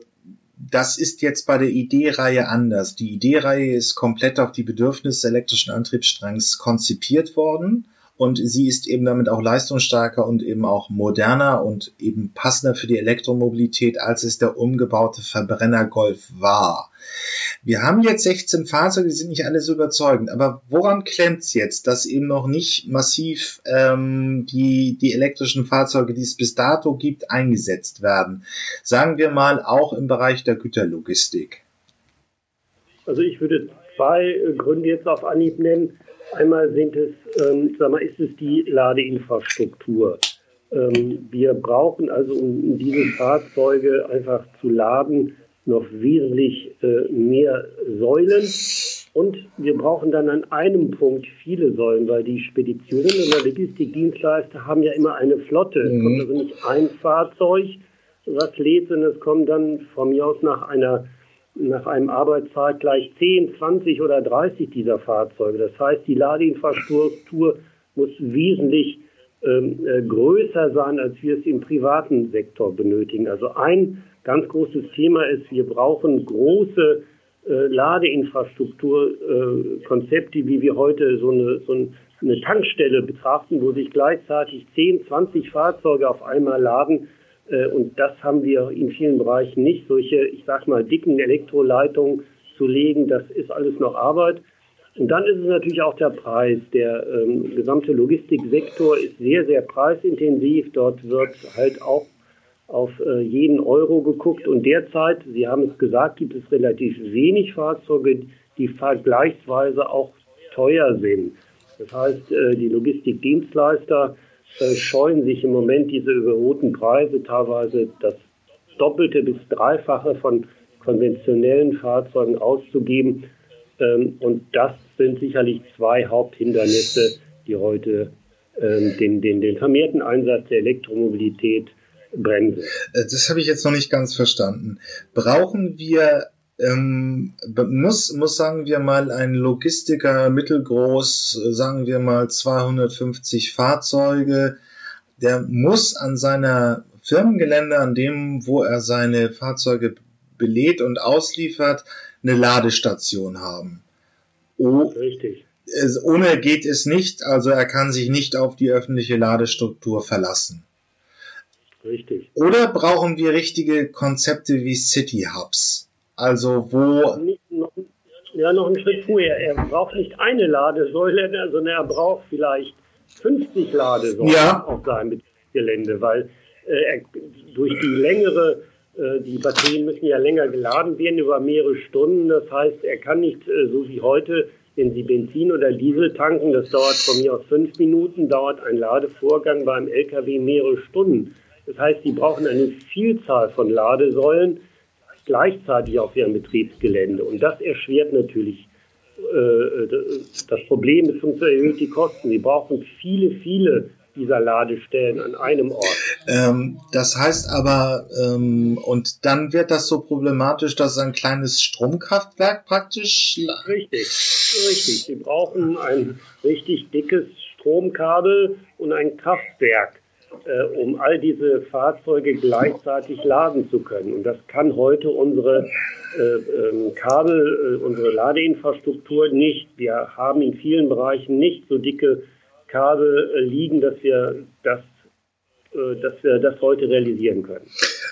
das 0.70 0.98
ist 0.98 1.22
jetzt 1.22 1.46
bei 1.46 1.56
der 1.56 1.70
ID-Reihe 1.70 2.48
anders. 2.48 2.94
Die 2.94 3.14
ID-Reihe 3.14 3.74
ist 3.74 3.94
komplett 3.94 4.38
auf 4.38 4.52
die 4.52 4.62
Bedürfnisse 4.62 5.28
elektrischen 5.28 5.72
Antriebsstrangs 5.72 6.58
konzipiert 6.58 7.36
worden 7.36 7.86
und 8.20 8.36
sie 8.36 8.68
ist 8.68 8.86
eben 8.86 9.06
damit 9.06 9.30
auch 9.30 9.40
leistungsstarker 9.40 10.26
und 10.26 10.42
eben 10.42 10.66
auch 10.66 10.90
moderner 10.90 11.64
und 11.64 11.94
eben 11.98 12.32
passender 12.34 12.74
für 12.74 12.86
die 12.86 12.98
Elektromobilität, 12.98 13.98
als 13.98 14.24
es 14.24 14.36
der 14.36 14.58
umgebaute 14.58 15.22
Verbrenner 15.22 15.86
Golf 15.86 16.28
war. 16.38 16.90
Wir 17.62 17.80
haben 17.82 18.02
jetzt 18.02 18.24
16 18.24 18.66
Fahrzeuge, 18.66 19.08
die 19.08 19.14
sind 19.14 19.30
nicht 19.30 19.46
alle 19.46 19.60
so 19.60 19.72
überzeugend, 19.72 20.30
aber 20.30 20.60
woran 20.68 21.04
klemmt's 21.04 21.54
jetzt, 21.54 21.86
dass 21.86 22.04
eben 22.04 22.26
noch 22.26 22.46
nicht 22.46 22.88
massiv 22.88 23.62
ähm, 23.64 24.44
die, 24.44 24.98
die 25.00 25.14
elektrischen 25.14 25.64
Fahrzeuge, 25.64 26.12
die 26.12 26.20
es 26.20 26.36
bis 26.36 26.54
dato 26.54 26.96
gibt, 26.96 27.30
eingesetzt 27.30 28.02
werden? 28.02 28.44
Sagen 28.82 29.16
wir 29.16 29.30
mal 29.30 29.62
auch 29.64 29.94
im 29.94 30.08
Bereich 30.08 30.44
der 30.44 30.56
Güterlogistik. 30.56 31.62
Also 33.06 33.22
ich 33.22 33.40
würde 33.40 33.70
zwei 33.96 34.36
Gründe 34.58 34.90
jetzt 34.90 35.06
auf 35.06 35.24
Anhieb 35.24 35.58
nennen. 35.58 35.98
Einmal 36.32 36.72
sind 36.72 36.96
es, 36.96 37.12
ähm, 37.42 37.74
sag 37.78 37.90
mal, 37.90 38.02
ist 38.02 38.18
es 38.20 38.34
die 38.36 38.62
Ladeinfrastruktur. 38.68 40.18
Ähm, 40.72 41.26
wir 41.30 41.54
brauchen 41.54 42.10
also, 42.10 42.34
um 42.34 42.78
diese 42.78 43.04
Fahrzeuge 43.16 44.08
einfach 44.08 44.44
zu 44.60 44.68
laden, 44.68 45.36
noch 45.66 45.84
wesentlich 45.92 46.72
äh, 46.82 47.10
mehr 47.10 47.66
Säulen. 47.98 48.48
Und 49.12 49.36
wir 49.56 49.76
brauchen 49.76 50.12
dann 50.12 50.28
an 50.28 50.44
einem 50.52 50.92
Punkt 50.92 51.26
viele 51.42 51.72
Säulen, 51.72 52.08
weil 52.08 52.22
die 52.22 52.40
Speditionen 52.40 53.10
oder 53.28 53.44
Logistikdienstleister 53.44 54.66
haben 54.66 54.84
ja 54.84 54.92
immer 54.92 55.16
eine 55.16 55.38
Flotte. 55.38 55.80
Es 55.80 56.00
kommt 56.00 56.14
mhm. 56.14 56.20
also 56.20 56.32
nicht 56.34 56.64
ein 56.64 56.90
Fahrzeug, 57.02 57.66
was 58.26 58.56
lädt, 58.58 58.88
sondern 58.88 59.12
es 59.12 59.20
kommt 59.20 59.48
dann 59.48 59.80
von 59.94 60.10
mir 60.10 60.26
aus 60.26 60.40
nach 60.42 60.68
einer 60.68 61.06
nach 61.54 61.86
einem 61.86 62.10
Arbeitstag 62.10 62.80
gleich 62.80 63.12
10, 63.18 63.54
20 63.58 64.00
oder 64.00 64.22
30 64.22 64.70
dieser 64.70 64.98
Fahrzeuge. 64.98 65.58
Das 65.58 65.78
heißt, 65.78 66.06
die 66.06 66.14
Ladeinfrastruktur 66.14 67.58
muss 67.94 68.10
wesentlich 68.18 68.98
ähm, 69.42 69.86
äh, 69.86 70.02
größer 70.02 70.72
sein, 70.72 70.98
als 70.98 71.14
wir 71.22 71.38
es 71.38 71.46
im 71.46 71.60
privaten 71.60 72.30
Sektor 72.30 72.74
benötigen. 72.74 73.28
Also 73.28 73.54
ein 73.54 74.02
ganz 74.22 74.46
großes 74.48 74.90
Thema 74.94 75.28
ist, 75.28 75.50
wir 75.50 75.66
brauchen 75.66 76.24
große 76.24 77.02
äh, 77.48 77.66
Ladeinfrastrukturkonzepte, 77.68 80.38
äh, 80.38 80.46
wie 80.46 80.60
wir 80.60 80.76
heute 80.76 81.18
so 81.18 81.30
eine, 81.30 81.60
so 81.60 81.88
eine 82.22 82.40
Tankstelle 82.42 83.00
betrachten, 83.02 83.62
wo 83.62 83.72
sich 83.72 83.90
gleichzeitig 83.90 84.66
10, 84.74 85.06
20 85.06 85.50
Fahrzeuge 85.50 86.06
auf 86.08 86.22
einmal 86.22 86.60
laden 86.60 87.08
und 87.50 87.98
das 87.98 88.12
haben 88.22 88.42
wir 88.42 88.70
in 88.70 88.90
vielen 88.90 89.18
Bereichen 89.18 89.62
nicht. 89.62 89.88
Solche, 89.88 90.26
ich 90.26 90.44
sag 90.46 90.68
mal, 90.68 90.84
dicken 90.84 91.18
Elektroleitungen 91.18 92.22
zu 92.56 92.66
legen, 92.66 93.08
das 93.08 93.22
ist 93.30 93.50
alles 93.50 93.78
noch 93.80 93.94
Arbeit. 93.94 94.42
Und 94.96 95.08
dann 95.08 95.24
ist 95.24 95.38
es 95.38 95.46
natürlich 95.46 95.80
auch 95.82 95.94
der 95.96 96.10
Preis. 96.10 96.58
Der 96.72 97.06
ähm, 97.06 97.54
gesamte 97.54 97.92
Logistiksektor 97.92 98.98
ist 98.98 99.18
sehr, 99.18 99.44
sehr 99.46 99.62
preisintensiv. 99.62 100.72
Dort 100.72 101.08
wird 101.08 101.34
halt 101.56 101.80
auch 101.80 102.06
auf 102.66 102.90
äh, 103.00 103.20
jeden 103.20 103.60
Euro 103.60 104.02
geguckt. 104.02 104.46
Und 104.46 104.64
derzeit, 104.64 105.18
Sie 105.32 105.46
haben 105.46 105.70
es 105.70 105.78
gesagt, 105.78 106.16
gibt 106.18 106.34
es 106.34 106.50
relativ 106.52 106.98
wenig 107.00 107.54
Fahrzeuge, 107.54 108.20
die 108.58 108.68
vergleichsweise 108.68 109.88
auch 109.88 110.12
teuer 110.54 110.96
sind. 110.98 111.32
Das 111.78 111.92
heißt, 111.92 112.32
äh, 112.32 112.56
die 112.56 112.68
Logistikdienstleister 112.68 114.16
äh, 114.16 114.29
scheuen 114.74 115.24
sich 115.24 115.44
im 115.44 115.52
Moment 115.52 115.90
diese 115.90 116.10
überholten 116.10 116.72
Preise, 116.72 117.22
teilweise 117.22 117.88
das 118.00 118.14
Doppelte 118.78 119.22
bis 119.22 119.36
Dreifache 119.48 120.14
von 120.16 120.46
konventionellen 120.80 121.74
Fahrzeugen 121.78 122.38
auszugeben. 122.38 123.24
Ähm, 123.78 124.16
und 124.20 124.44
das 124.52 124.72
sind 124.98 125.20
sicherlich 125.20 125.62
zwei 125.76 126.06
Haupthindernisse, 126.06 127.18
die 127.46 127.56
heute 127.56 128.12
ähm, 128.60 128.96
den, 128.98 129.20
den, 129.20 129.40
den 129.40 129.56
vermehrten 129.58 130.02
Einsatz 130.02 130.48
der 130.48 130.58
Elektromobilität 130.58 131.68
Bremse. 132.14 132.62
Äh, 132.94 133.04
das 133.04 133.28
habe 133.28 133.40
ich 133.40 133.46
jetzt 133.46 133.64
noch 133.64 133.72
nicht 133.72 133.90
ganz 133.90 134.14
verstanden. 134.14 134.78
Brauchen 135.14 135.78
wir 135.78 136.26
ähm, 136.60 137.32
muss, 137.56 138.12
muss, 138.12 138.36
sagen 138.36 138.66
wir 138.66 138.78
mal, 138.78 139.10
ein 139.10 139.34
Logistiker 139.34 140.30
mittelgroß, 140.30 141.40
sagen 141.50 141.86
wir 141.86 141.98
mal 141.98 142.28
250 142.28 143.52
Fahrzeuge, 143.52 144.58
der 145.22 145.40
muss 145.42 145.96
an 145.96 146.16
seiner 146.16 146.84
Firmengelände, 147.02 147.78
an 147.78 147.94
dem, 147.94 148.46
wo 148.46 148.62
er 148.62 148.80
seine 148.80 149.30
Fahrzeuge 149.30 149.94
belädt 150.36 150.80
und 150.80 151.00
ausliefert, 151.00 151.84
eine 152.22 152.34
Ladestation 152.34 153.40
haben. 153.40 153.82
Oh, 154.58 154.88
Richtig. 154.88 155.44
Ohne 156.02 156.40
geht 156.40 156.66
es 156.66 156.84
nicht, 156.84 157.22
also 157.22 157.50
er 157.50 157.64
kann 157.64 157.92
sich 157.92 158.10
nicht 158.10 158.36
auf 158.36 158.56
die 158.56 158.70
öffentliche 158.70 159.16
Ladestruktur 159.16 160.02
verlassen. 160.02 160.64
Richtig. 161.84 162.30
Oder 162.34 162.72
brauchen 162.72 163.16
wir 163.16 163.32
richtige 163.32 163.88
Konzepte 163.88 164.64
wie 164.64 164.74
City 164.74 165.28
Hubs? 165.32 165.88
Also 166.20 166.66
wo. 166.70 167.18
Ja, 168.34 168.52
noch 168.52 168.66
einen 168.66 168.78
Schritt 168.78 169.04
vorher. 169.04 169.38
Er 169.38 169.54
braucht 169.54 169.94
nicht 169.94 170.18
eine 170.20 170.46
Ladesäule, 170.46 171.48
sondern 171.52 171.74
er 171.74 171.84
braucht 171.84 172.24
vielleicht 172.28 172.74
50 173.22 173.72
Ladesäulen 173.72 174.32
ja. 174.32 174.64
auf 174.64 174.84
seinem 174.84 175.20
Gelände, 175.52 176.00
weil 176.00 176.28
äh, 176.66 176.96
er, 176.96 177.00
durch 177.54 177.72
die 177.80 177.86
längere, 177.86 178.62
äh, 178.96 179.20
die 179.20 179.38
Batterien 179.38 179.86
müssen 179.86 180.04
ja 180.04 180.18
länger 180.18 180.46
geladen 180.48 180.98
werden 180.98 181.18
über 181.18 181.40
mehrere 181.40 181.74
Stunden. 181.88 182.28
Das 182.28 182.48
heißt, 182.50 182.84
er 182.84 182.98
kann 182.98 183.20
nicht 183.20 183.48
äh, 183.48 183.66
so 183.68 183.88
wie 183.88 184.00
heute, 184.00 184.48
wenn 184.76 184.92
Sie 184.92 185.02
Benzin 185.02 185.50
oder 185.50 185.72
Diesel 185.72 186.12
tanken, 186.12 186.52
das 186.52 186.70
dauert 186.70 186.94
von 186.94 187.20
mir 187.20 187.34
aus 187.34 187.44
fünf 187.48 187.76
Minuten, 187.78 188.28
dauert 188.28 188.62
ein 188.62 188.76
Ladevorgang 188.76 189.64
beim 189.64 189.88
LKW 189.88 190.38
mehrere 190.38 190.76
Stunden. 190.88 191.34
Das 191.66 191.78
heißt, 191.78 192.02
Sie 192.04 192.12
brauchen 192.12 192.46
eine 192.46 192.68
Vielzahl 192.92 193.50
von 193.50 193.70
Ladesäulen 193.70 194.60
gleichzeitig 195.26 195.98
auf 195.98 196.16
ihrem 196.16 196.32
Betriebsgelände. 196.32 197.24
Und 197.24 197.40
das 197.40 197.60
erschwert 197.60 198.12
natürlich 198.12 198.68
äh, 199.18 199.86
das 200.48 200.60
Problem, 200.66 201.06
beziehungsweise 201.06 201.52
erhöht 201.54 201.80
die 201.80 201.88
Kosten. 201.88 202.30
Sie 202.30 202.38
brauchen 202.38 202.84
viele, 203.00 203.30
viele 203.42 203.90
dieser 204.16 204.40
Ladestellen 204.40 205.20
an 205.20 205.34
einem 205.34 205.70
Ort. 205.72 205.96
Ähm, 206.26 206.80
das 206.92 207.16
heißt 207.16 207.48
aber, 207.48 208.08
ähm, 208.22 208.78
und 208.78 209.24
dann 209.24 209.52
wird 209.52 209.70
das 209.70 209.86
so 209.86 210.00
problematisch, 210.00 210.74
dass 210.74 210.98
ein 210.98 211.12
kleines 211.12 211.62
Stromkraftwerk 211.62 212.66
praktisch. 212.66 213.38
Richtig, 213.66 214.08
richtig. 214.68 215.04
Sie 215.04 215.16
brauchen 215.16 215.78
ein 215.78 216.18
richtig 216.42 216.90
dickes 216.90 217.26
Stromkabel 217.54 218.56
und 218.78 218.92
ein 218.92 219.16
Kraftwerk 219.16 219.99
um 220.76 221.00
all 221.00 221.18
diese 221.18 221.62
Fahrzeuge 221.62 222.34
gleichzeitig 222.34 223.22
laden 223.24 223.68
zu 223.70 223.80
können. 223.80 224.14
Und 224.14 224.22
das 224.22 224.36
kann 224.46 224.76
heute 224.76 225.10
unsere 225.10 225.68
äh, 226.18 226.22
ähm, 226.22 226.94
Kabel, 226.94 227.78
äh, 227.80 227.84
unsere 227.84 228.10
Ladeinfrastruktur 228.10 229.28
nicht. 229.28 229.68
Wir 229.76 230.08
haben 230.16 230.42
in 230.42 230.54
vielen 230.54 230.88
Bereichen 230.88 231.38
nicht 231.38 231.68
so 231.68 231.78
dicke 231.78 232.22
Kabel 232.68 233.32
äh, 233.34 233.40
liegen, 233.40 233.80
dass 233.80 234.02
wir 234.02 234.46
das, 234.62 234.80
äh, 235.72 236.00
dass 236.00 236.14
wir 236.22 236.38
das 236.38 236.60
heute 236.60 236.88
realisieren 236.88 237.42
können. 237.42 237.66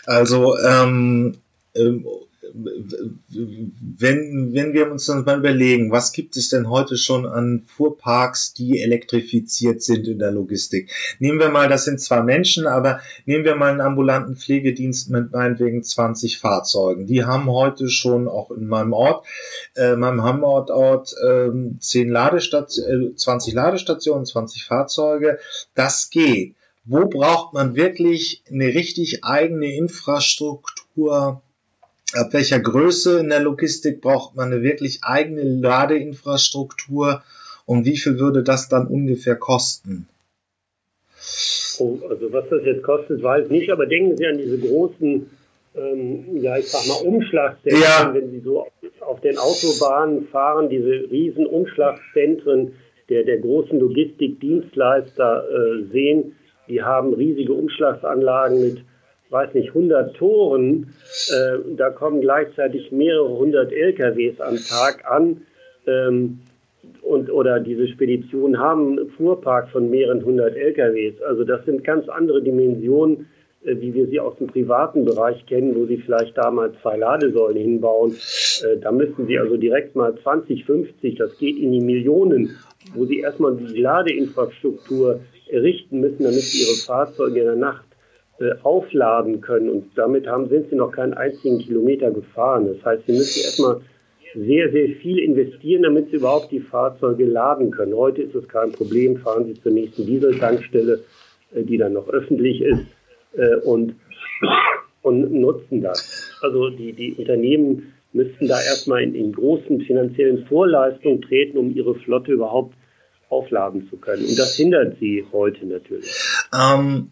Also 0.07 0.57
ähm, 0.59 1.35
ähm 1.77 2.07
wenn, 2.55 4.55
wenn 4.55 4.73
wir 4.73 4.91
uns 4.91 5.07
dann 5.07 5.25
mal 5.25 5.39
überlegen, 5.39 5.91
was 5.91 6.13
gibt 6.13 6.37
es 6.37 6.49
denn 6.49 6.69
heute 6.69 6.97
schon 6.97 7.27
an 7.27 7.65
Fuhrparks, 7.67 8.55
die 8.55 8.83
elektrifiziert 8.83 9.83
sind 9.83 10.07
in 10.07 10.19
der 10.19 10.31
Logistik? 10.31 10.91
Nehmen 11.19 11.39
wir 11.39 11.51
mal, 11.51 11.69
das 11.69 11.85
sind 11.85 12.01
zwar 12.01 12.23
Menschen, 12.23 12.67
aber 12.67 13.01
nehmen 13.27 13.45
wir 13.45 13.57
mal 13.57 13.71
einen 13.71 13.81
ambulanten 13.81 14.37
Pflegedienst 14.37 15.11
mit 15.11 15.33
meinetwegen 15.33 15.83
20 15.83 16.39
Fahrzeugen. 16.39 17.07
Die 17.07 17.25
haben 17.25 17.51
heute 17.51 17.89
schon 17.89 18.29
auch 18.29 18.51
in 18.51 18.67
meinem 18.67 18.93
Ort, 18.93 19.27
äh, 19.77 19.97
meinem 19.97 20.23
Heimatort, 20.23 21.15
äh, 21.23 21.51
10 21.79 22.11
Ladestationen, 22.11 23.13
äh, 23.13 23.17
20 23.17 23.55
Ladestationen, 23.55 24.27
20 24.27 24.65
Fahrzeuge. 24.65 25.39
Das 25.75 26.11
geht. 26.11 26.55
Wo 26.85 27.07
braucht 27.07 27.53
man 27.53 27.77
wirklich 27.77 28.43
eine 28.51 28.69
richtig 28.69 29.23
eigene 29.23 29.77
Infrastruktur? 29.77 31.43
Ab 32.15 32.33
welcher 32.33 32.61
Größe 32.61 33.21
in 33.21 33.29
der 33.29 33.41
Logistik 33.41 34.01
braucht 34.01 34.37
man 34.37 34.53
eine 34.53 34.63
wirklich 34.63 35.01
eigene 35.03 35.43
Ladeinfrastruktur 35.43 37.23
und 37.67 37.85
wie 37.85 37.99
viel 37.99 38.19
würde 38.19 38.43
das 38.43 38.69
dann 38.69 38.87
ungefähr 38.87 39.37
kosten? 39.37 40.09
Oh, 41.79 41.99
also 42.09 42.33
was 42.33 42.49
das 42.49 42.65
jetzt 42.65 42.83
kostet, 42.83 43.23
weiß 43.23 43.47
ich 43.47 43.51
nicht, 43.51 43.71
aber 43.71 43.87
denken 43.87 44.17
Sie 44.17 44.27
an 44.27 44.39
diese 44.39 44.59
großen, 44.59 45.31
ähm, 45.77 46.37
ja 46.41 46.57
ich 46.57 46.69
sag 46.69 46.87
mal 46.87 47.07
Umschlagszentren, 47.07 47.83
ja. 47.83 48.15
wenn 48.15 48.31
Sie 48.31 48.41
so 48.41 48.67
auf, 49.01 49.21
den 49.21 49.39
Autobahnen 49.39 50.29
fahren, 50.29 50.69
diese 50.69 51.11
riesen 51.11 51.47
Umschlagszentren 51.47 52.73
der, 53.09 53.25
der 53.25 53.39
großen 53.39 53.79
Logistikdienstleister 53.79 55.45
äh, 55.49 55.93
sehen, 55.93 56.37
die 56.69 56.83
haben 56.83 57.15
riesige 57.15 57.53
Umschlagsanlagen 57.53 58.61
mit 58.61 58.79
weiß 59.31 59.55
nicht, 59.55 59.69
100 59.69 60.17
Toren, 60.17 60.95
äh, 61.29 61.59
da 61.77 61.91
kommen 61.91 62.21
gleichzeitig 62.21 62.93
mehrere 62.93 63.37
hundert 63.37 63.73
LKWs 63.73 64.41
am 64.41 64.57
Tag 64.57 65.05
an. 65.11 65.43
Ähm, 65.87 66.41
und, 67.03 67.31
oder 67.31 67.61
diese 67.61 67.89
Speditionen 67.89 68.59
haben 68.59 68.99
einen 68.99 69.11
Fuhrpark 69.11 69.69
von 69.71 69.91
mehreren 69.91 70.25
hundert 70.25 70.57
LKWs. 70.57 71.21
Also 71.23 71.45
das 71.45 71.65
sind 71.65 71.85
ganz 71.85 72.09
andere 72.09 72.43
Dimensionen, 72.43 73.27
äh, 73.65 73.77
wie 73.81 73.95
wir 73.95 74.07
sie 74.07 74.21
aus 74.21 74.37
dem 74.39 74.47
privaten 74.47 75.05
Bereich 75.05 75.45
kennen, 75.47 75.75
wo 75.75 75.87
sie 75.87 75.99
vielleicht 75.99 76.37
da 76.37 76.51
mal 76.51 76.73
zwei 76.83 76.97
Ladesäulen 76.97 77.59
hinbauen. 77.59 78.13
Äh, 78.63 78.79
da 78.79 78.93
müssen 78.93 79.27
sie 79.27 79.39
also 79.39 79.57
direkt 79.57 79.97
mal 79.97 80.15
20, 80.23 80.65
50, 80.65 81.17
das 81.17 81.37
geht 81.39 81.59
in 81.59 81.73
die 81.73 81.81
Millionen, 81.81 82.57
wo 82.95 83.05
sie 83.05 83.21
erstmal 83.21 83.57
die 83.57 83.81
Ladeinfrastruktur 83.81 85.21
errichten 85.51 86.01
müssen, 86.01 86.25
damit 86.25 86.41
sie 86.41 86.65
ihre 86.65 86.77
Fahrzeuge 86.77 87.41
in 87.41 87.47
der 87.47 87.57
Nacht 87.57 87.88
aufladen 88.63 89.41
können. 89.41 89.69
Und 89.69 89.85
damit 89.97 90.27
haben, 90.27 90.49
sind 90.49 90.71
sie 90.71 90.77
noch 90.77 90.93
keinen 90.93 91.15
einzigen 91.15 91.59
Kilometer 91.59 92.11
gefahren. 92.11 92.69
Das 92.69 92.85
heißt, 92.85 93.07
sie 93.07 93.13
müssen 93.13 93.41
erstmal 93.45 93.81
sehr, 94.35 94.71
sehr 94.71 94.89
viel 95.01 95.19
investieren, 95.19 95.83
damit 95.83 96.11
sie 96.11 96.17
überhaupt 96.17 96.53
die 96.53 96.61
Fahrzeuge 96.61 97.25
laden 97.25 97.71
können. 97.71 97.95
Heute 97.95 98.23
ist 98.23 98.35
es 98.35 98.47
kein 98.49 98.73
Problem, 98.73 99.19
fahren 99.19 99.47
sie 99.47 99.61
zur 99.61 99.73
nächsten 99.73 100.07
Dieseltankstelle, 100.07 101.01
äh, 101.55 101.63
die 101.63 101.79
dann 101.79 101.95
noch 101.95 102.09
öffentlich 102.09 102.61
ist, 102.61 102.87
äh, 103.37 103.57
und, 103.57 103.95
und 105.03 105.33
nutzen 105.33 105.83
das. 105.83 106.39
Also 106.43 106.71
die, 106.71 106.93
die 106.93 107.15
Unternehmen 107.15 107.95
müssten 108.13 108.49
da 108.49 108.57
erstmal 108.57 109.03
in, 109.03 109.15
in 109.15 109.33
großen 109.33 109.81
finanziellen 109.83 110.47
Vorleistungen 110.47 111.23
treten, 111.23 111.59
um 111.59 111.75
ihre 111.75 111.95
Flotte 111.95 112.33
überhaupt 112.33 112.75
aufladen 113.29 113.89
zu 113.91 113.97
können. 113.97 114.25
Und 114.25 114.39
das 114.39 114.57
hindert 114.57 114.99
sie 114.99 115.25
heute 115.33 115.67
natürlich. 115.67 116.11
Ähm, 116.55 117.11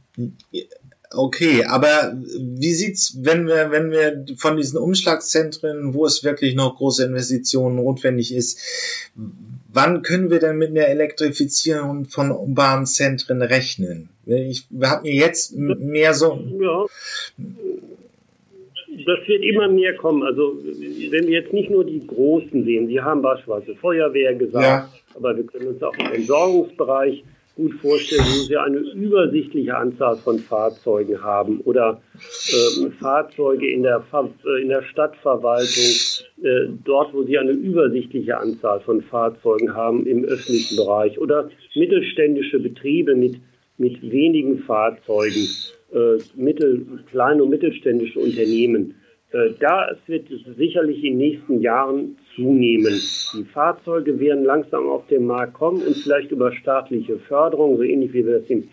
Okay, 1.14 1.64
aber 1.64 2.16
wie 2.38 2.72
sieht's, 2.72 3.18
wenn 3.20 3.46
wir, 3.46 3.70
wenn 3.70 3.90
wir 3.90 4.24
von 4.36 4.56
diesen 4.56 4.78
Umschlagszentren, 4.78 5.94
wo 5.94 6.04
es 6.04 6.24
wirklich 6.24 6.54
noch 6.54 6.76
große 6.76 7.04
Investitionen 7.04 7.76
notwendig 7.76 8.34
ist, 8.34 8.58
wann 9.72 10.02
können 10.02 10.30
wir 10.30 10.40
denn 10.40 10.56
mit 10.56 10.70
einer 10.70 10.88
Elektrifizierung 10.88 12.06
von 12.06 12.30
urbanen 12.30 12.86
Zentren 12.86 13.42
rechnen? 13.42 14.08
Ich 14.26 14.64
habe 14.82 15.02
mir 15.02 15.14
jetzt 15.14 15.56
mehr 15.56 16.14
so. 16.14 16.40
Ja. 16.60 16.86
Das 19.04 19.28
wird 19.28 19.44
immer 19.44 19.68
mehr 19.68 19.94
kommen. 19.94 20.22
Also, 20.22 20.56
wenn 20.64 21.26
wir 21.26 21.40
jetzt 21.40 21.52
nicht 21.52 21.70
nur 21.70 21.84
die 21.84 22.06
Großen 22.06 22.64
sehen, 22.64 22.88
Sie 22.88 23.00
haben 23.00 23.22
beispielsweise 23.22 23.76
Feuerwehr 23.76 24.34
gesagt, 24.34 24.64
ja. 24.64 24.92
aber 25.14 25.36
wir 25.36 25.44
können 25.44 25.68
uns 25.68 25.82
auch 25.82 25.94
im 25.98 26.12
Entsorgungsbereich 26.12 27.22
gut 27.56 27.72
vorstellen, 27.80 28.22
wo 28.22 28.42
Sie 28.44 28.56
eine 28.56 28.78
übersichtliche 28.78 29.76
Anzahl 29.76 30.16
von 30.16 30.38
Fahrzeugen 30.38 31.22
haben 31.22 31.60
oder 31.62 32.00
äh, 32.14 32.90
Fahrzeuge 33.00 33.70
in 33.70 33.82
der, 33.82 34.04
äh, 34.12 34.62
in 34.62 34.68
der 34.68 34.82
Stadtverwaltung, 34.82 36.44
äh, 36.44 36.68
dort, 36.84 37.14
wo 37.14 37.22
Sie 37.22 37.38
eine 37.38 37.52
übersichtliche 37.52 38.36
Anzahl 38.36 38.80
von 38.80 39.00
Fahrzeugen 39.00 39.74
haben 39.74 40.06
im 40.06 40.24
öffentlichen 40.24 40.76
Bereich 40.76 41.18
oder 41.18 41.50
mittelständische 41.74 42.60
Betriebe 42.60 43.14
mit, 43.14 43.36
mit 43.78 44.02
wenigen 44.02 44.58
Fahrzeugen, 44.58 45.48
äh, 45.94 46.18
mittel, 46.34 46.84
kleine 47.10 47.42
und 47.42 47.50
mittelständische 47.50 48.20
Unternehmen. 48.20 48.94
Äh, 49.36 49.54
da 49.60 49.90
wird 50.06 50.30
es 50.30 50.56
sicherlich 50.56 51.04
in 51.04 51.18
den 51.18 51.18
nächsten 51.18 51.60
Jahren 51.60 52.16
zunehmen. 52.34 53.00
Die 53.34 53.44
Fahrzeuge 53.44 54.18
werden 54.18 54.44
langsam 54.44 54.88
auf 54.88 55.06
den 55.08 55.26
Markt 55.26 55.54
kommen 55.54 55.82
und 55.82 55.96
vielleicht 55.96 56.30
über 56.30 56.52
staatliche 56.52 57.18
Förderung, 57.18 57.76
so 57.76 57.82
ähnlich 57.82 58.12
wie 58.14 58.24
wir 58.24 58.40
das 58.40 58.48
im, 58.48 58.68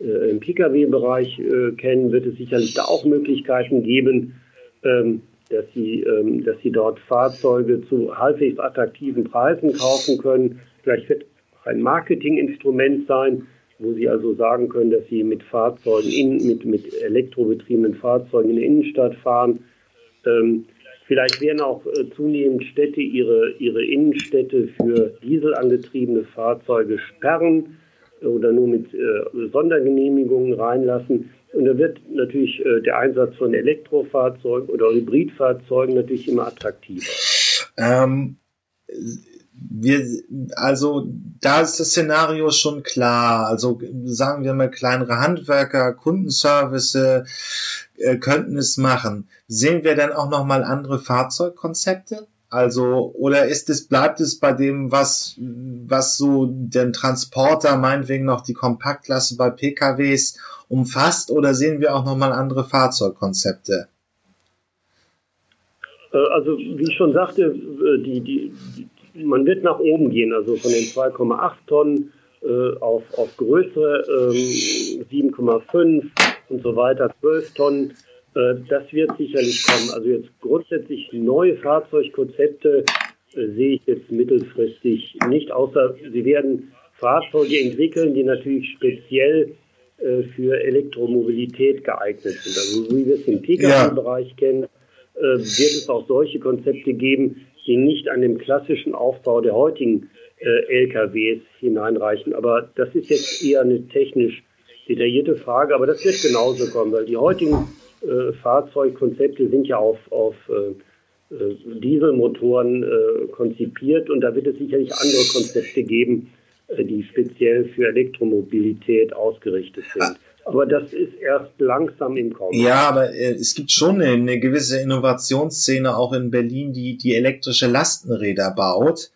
äh, 0.00 0.30
im 0.30 0.40
Pkw-Bereich 0.40 1.38
äh, 1.38 1.72
kennen, 1.72 2.10
wird 2.10 2.26
es 2.26 2.36
sicherlich 2.36 2.74
da 2.74 2.82
auch 2.82 3.04
Möglichkeiten 3.04 3.84
geben, 3.84 4.34
ähm, 4.82 5.22
dass, 5.50 5.66
sie, 5.74 6.02
ähm, 6.02 6.42
dass 6.44 6.56
sie 6.62 6.72
dort 6.72 6.98
Fahrzeuge 7.00 7.82
zu 7.88 8.16
halbwegs 8.18 8.58
attraktiven 8.58 9.24
Preisen 9.24 9.72
kaufen 9.74 10.18
können. 10.18 10.60
Vielleicht 10.82 11.08
wird 11.08 11.26
auch 11.60 11.66
ein 11.66 11.80
Marketinginstrument 11.80 13.06
sein, 13.06 13.46
wo 13.78 13.92
Sie 13.92 14.08
also 14.08 14.34
sagen 14.34 14.68
können, 14.68 14.90
dass 14.90 15.06
Sie 15.08 15.22
mit 15.22 15.44
Fahrzeugen, 15.44 16.10
in, 16.10 16.44
mit, 16.44 16.64
mit 16.64 17.02
elektrobetriebenen 17.02 17.94
Fahrzeugen 17.94 18.50
in 18.50 18.56
der 18.56 18.64
Innenstadt 18.64 19.14
fahren. 19.16 19.60
Ähm, 20.28 20.66
vielleicht 21.06 21.40
werden 21.40 21.60
auch 21.60 21.84
äh, 21.86 22.10
zunehmend 22.14 22.64
Städte 22.64 23.00
ihre, 23.00 23.52
ihre 23.58 23.84
Innenstädte 23.84 24.68
für 24.76 25.14
dieselangetriebene 25.22 26.24
Fahrzeuge 26.24 26.98
sperren 26.98 27.78
oder 28.22 28.52
nur 28.52 28.68
mit 28.68 28.92
äh, 28.94 29.48
Sondergenehmigungen 29.52 30.54
reinlassen. 30.54 31.30
Und 31.52 31.64
da 31.64 31.78
wird 31.78 32.00
natürlich 32.10 32.64
äh, 32.64 32.80
der 32.82 32.98
Einsatz 32.98 33.34
von 33.36 33.54
Elektrofahrzeugen 33.54 34.68
oder 34.68 34.90
Hybridfahrzeugen 34.92 35.94
natürlich 35.94 36.28
immer 36.28 36.46
attraktiver. 36.46 37.12
Ähm, 37.78 38.36
wir, 39.70 40.22
also 40.56 41.08
da 41.40 41.60
ist 41.60 41.80
das 41.80 41.90
Szenario 41.90 42.50
schon 42.50 42.82
klar. 42.82 43.46
Also 43.46 43.80
sagen 44.04 44.44
wir 44.44 44.54
mal 44.54 44.70
kleinere 44.70 45.18
Handwerker, 45.18 45.92
Kundenservice 45.92 46.94
äh, 46.94 48.16
könnten 48.18 48.56
es 48.56 48.76
machen. 48.76 49.28
Sehen 49.46 49.84
wir 49.84 49.96
dann 49.96 50.12
auch 50.12 50.30
noch 50.30 50.44
mal 50.44 50.64
andere 50.64 50.98
Fahrzeugkonzepte? 50.98 52.26
Also, 52.50 53.12
oder 53.14 53.46
ist 53.46 53.68
es, 53.68 53.88
bleibt 53.88 54.20
es 54.20 54.38
bei 54.38 54.52
dem, 54.52 54.90
was, 54.90 55.36
was 55.38 56.16
so 56.16 56.46
den 56.50 56.94
Transporter, 56.94 57.76
meinetwegen 57.76 58.24
noch 58.24 58.40
die 58.40 58.54
Kompaktklasse 58.54 59.36
bei 59.36 59.50
PKWs 59.50 60.38
umfasst, 60.68 61.30
oder 61.30 61.54
sehen 61.54 61.80
wir 61.80 61.94
auch 61.94 62.06
nochmal 62.06 62.32
andere 62.32 62.64
Fahrzeugkonzepte? 62.64 63.88
Äh, 66.12 66.16
also, 66.16 66.56
wie 66.56 66.90
ich 66.90 66.96
schon 66.96 67.12
sagte, 67.12 67.42
äh, 67.42 68.02
die, 68.02 68.20
die, 68.22 68.52
man 69.24 69.46
wird 69.46 69.62
nach 69.62 69.78
oben 69.78 70.10
gehen, 70.10 70.32
also 70.32 70.56
von 70.56 70.70
den 70.70 70.84
2,8 70.84 71.52
Tonnen 71.66 72.12
äh, 72.42 72.76
auf, 72.80 73.02
auf 73.16 73.36
größere 73.36 74.04
ähm, 74.32 75.02
7,5 75.10 76.04
und 76.48 76.62
so 76.62 76.76
weiter, 76.76 77.12
12 77.20 77.54
Tonnen. 77.54 77.94
Äh, 78.34 78.54
das 78.68 78.92
wird 78.92 79.16
sicherlich 79.16 79.64
kommen. 79.64 79.90
Also 79.94 80.08
jetzt 80.08 80.28
grundsätzlich 80.40 81.10
neue 81.12 81.56
Fahrzeugkonzepte 81.56 82.84
äh, 83.34 83.46
sehe 83.54 83.74
ich 83.74 83.82
jetzt 83.86 84.10
mittelfristig 84.10 85.16
nicht, 85.28 85.50
außer 85.50 85.96
sie 86.12 86.24
werden 86.24 86.72
Fahrzeuge 86.94 87.60
entwickeln, 87.60 88.14
die 88.14 88.24
natürlich 88.24 88.70
speziell 88.76 89.54
äh, 89.98 90.22
für 90.34 90.62
Elektromobilität 90.62 91.84
geeignet 91.84 92.34
sind. 92.34 92.56
Also 92.56 92.96
wie 92.96 93.06
wir 93.06 93.14
es 93.14 93.26
im 93.26 93.42
Pkw-Bereich 93.42 94.28
ja. 94.28 94.36
kennen, 94.36 94.66
wird 95.20 95.42
es 95.42 95.88
auch 95.88 96.06
solche 96.06 96.38
Konzepte 96.38 96.92
geben, 96.92 97.47
die 97.68 97.76
nicht 97.76 98.08
an 98.08 98.22
den 98.22 98.38
klassischen 98.38 98.94
Aufbau 98.94 99.40
der 99.40 99.54
heutigen 99.54 100.10
LKWs 100.40 101.42
hineinreichen. 101.60 102.34
Aber 102.34 102.70
das 102.76 102.94
ist 102.94 103.10
jetzt 103.10 103.44
eher 103.44 103.60
eine 103.60 103.86
technisch 103.88 104.42
detaillierte 104.88 105.36
Frage, 105.36 105.74
aber 105.74 105.86
das 105.86 106.04
wird 106.04 106.20
genauso 106.22 106.70
kommen, 106.72 106.92
weil 106.92 107.04
die 107.04 107.16
heutigen 107.16 107.68
äh, 108.02 108.32
Fahrzeugkonzepte 108.42 109.48
sind 109.48 109.66
ja 109.66 109.76
auf, 109.76 109.98
auf 110.10 110.34
äh, 110.48 111.34
äh, 111.34 111.54
Dieselmotoren 111.80 112.82
äh, 112.82 113.26
konzipiert 113.32 114.08
und 114.08 114.22
da 114.22 114.34
wird 114.34 114.46
es 114.46 114.56
sicherlich 114.56 114.92
andere 114.92 115.24
Konzepte 115.32 115.82
geben, 115.82 116.30
äh, 116.68 116.84
die 116.84 117.02
speziell 117.02 117.66
für 117.66 117.88
Elektromobilität 117.88 119.12
ausgerichtet 119.12 119.84
sind. 119.92 120.18
Aber 120.48 120.64
das 120.64 120.94
ist 120.94 121.12
erst 121.20 121.52
langsam 121.58 122.16
im 122.16 122.32
Kommen. 122.32 122.58
Ja, 122.58 122.88
aber 122.88 123.12
äh, 123.12 123.34
es 123.34 123.54
gibt 123.54 123.70
schon 123.70 124.00
eine, 124.00 124.12
eine 124.12 124.40
gewisse 124.40 124.80
Innovationsszene 124.80 125.94
auch 125.94 126.14
in 126.14 126.30
Berlin, 126.30 126.72
die 126.72 126.96
die 126.96 127.14
elektrische 127.14 127.66
Lastenräder 127.66 128.52
baut, 128.52 129.10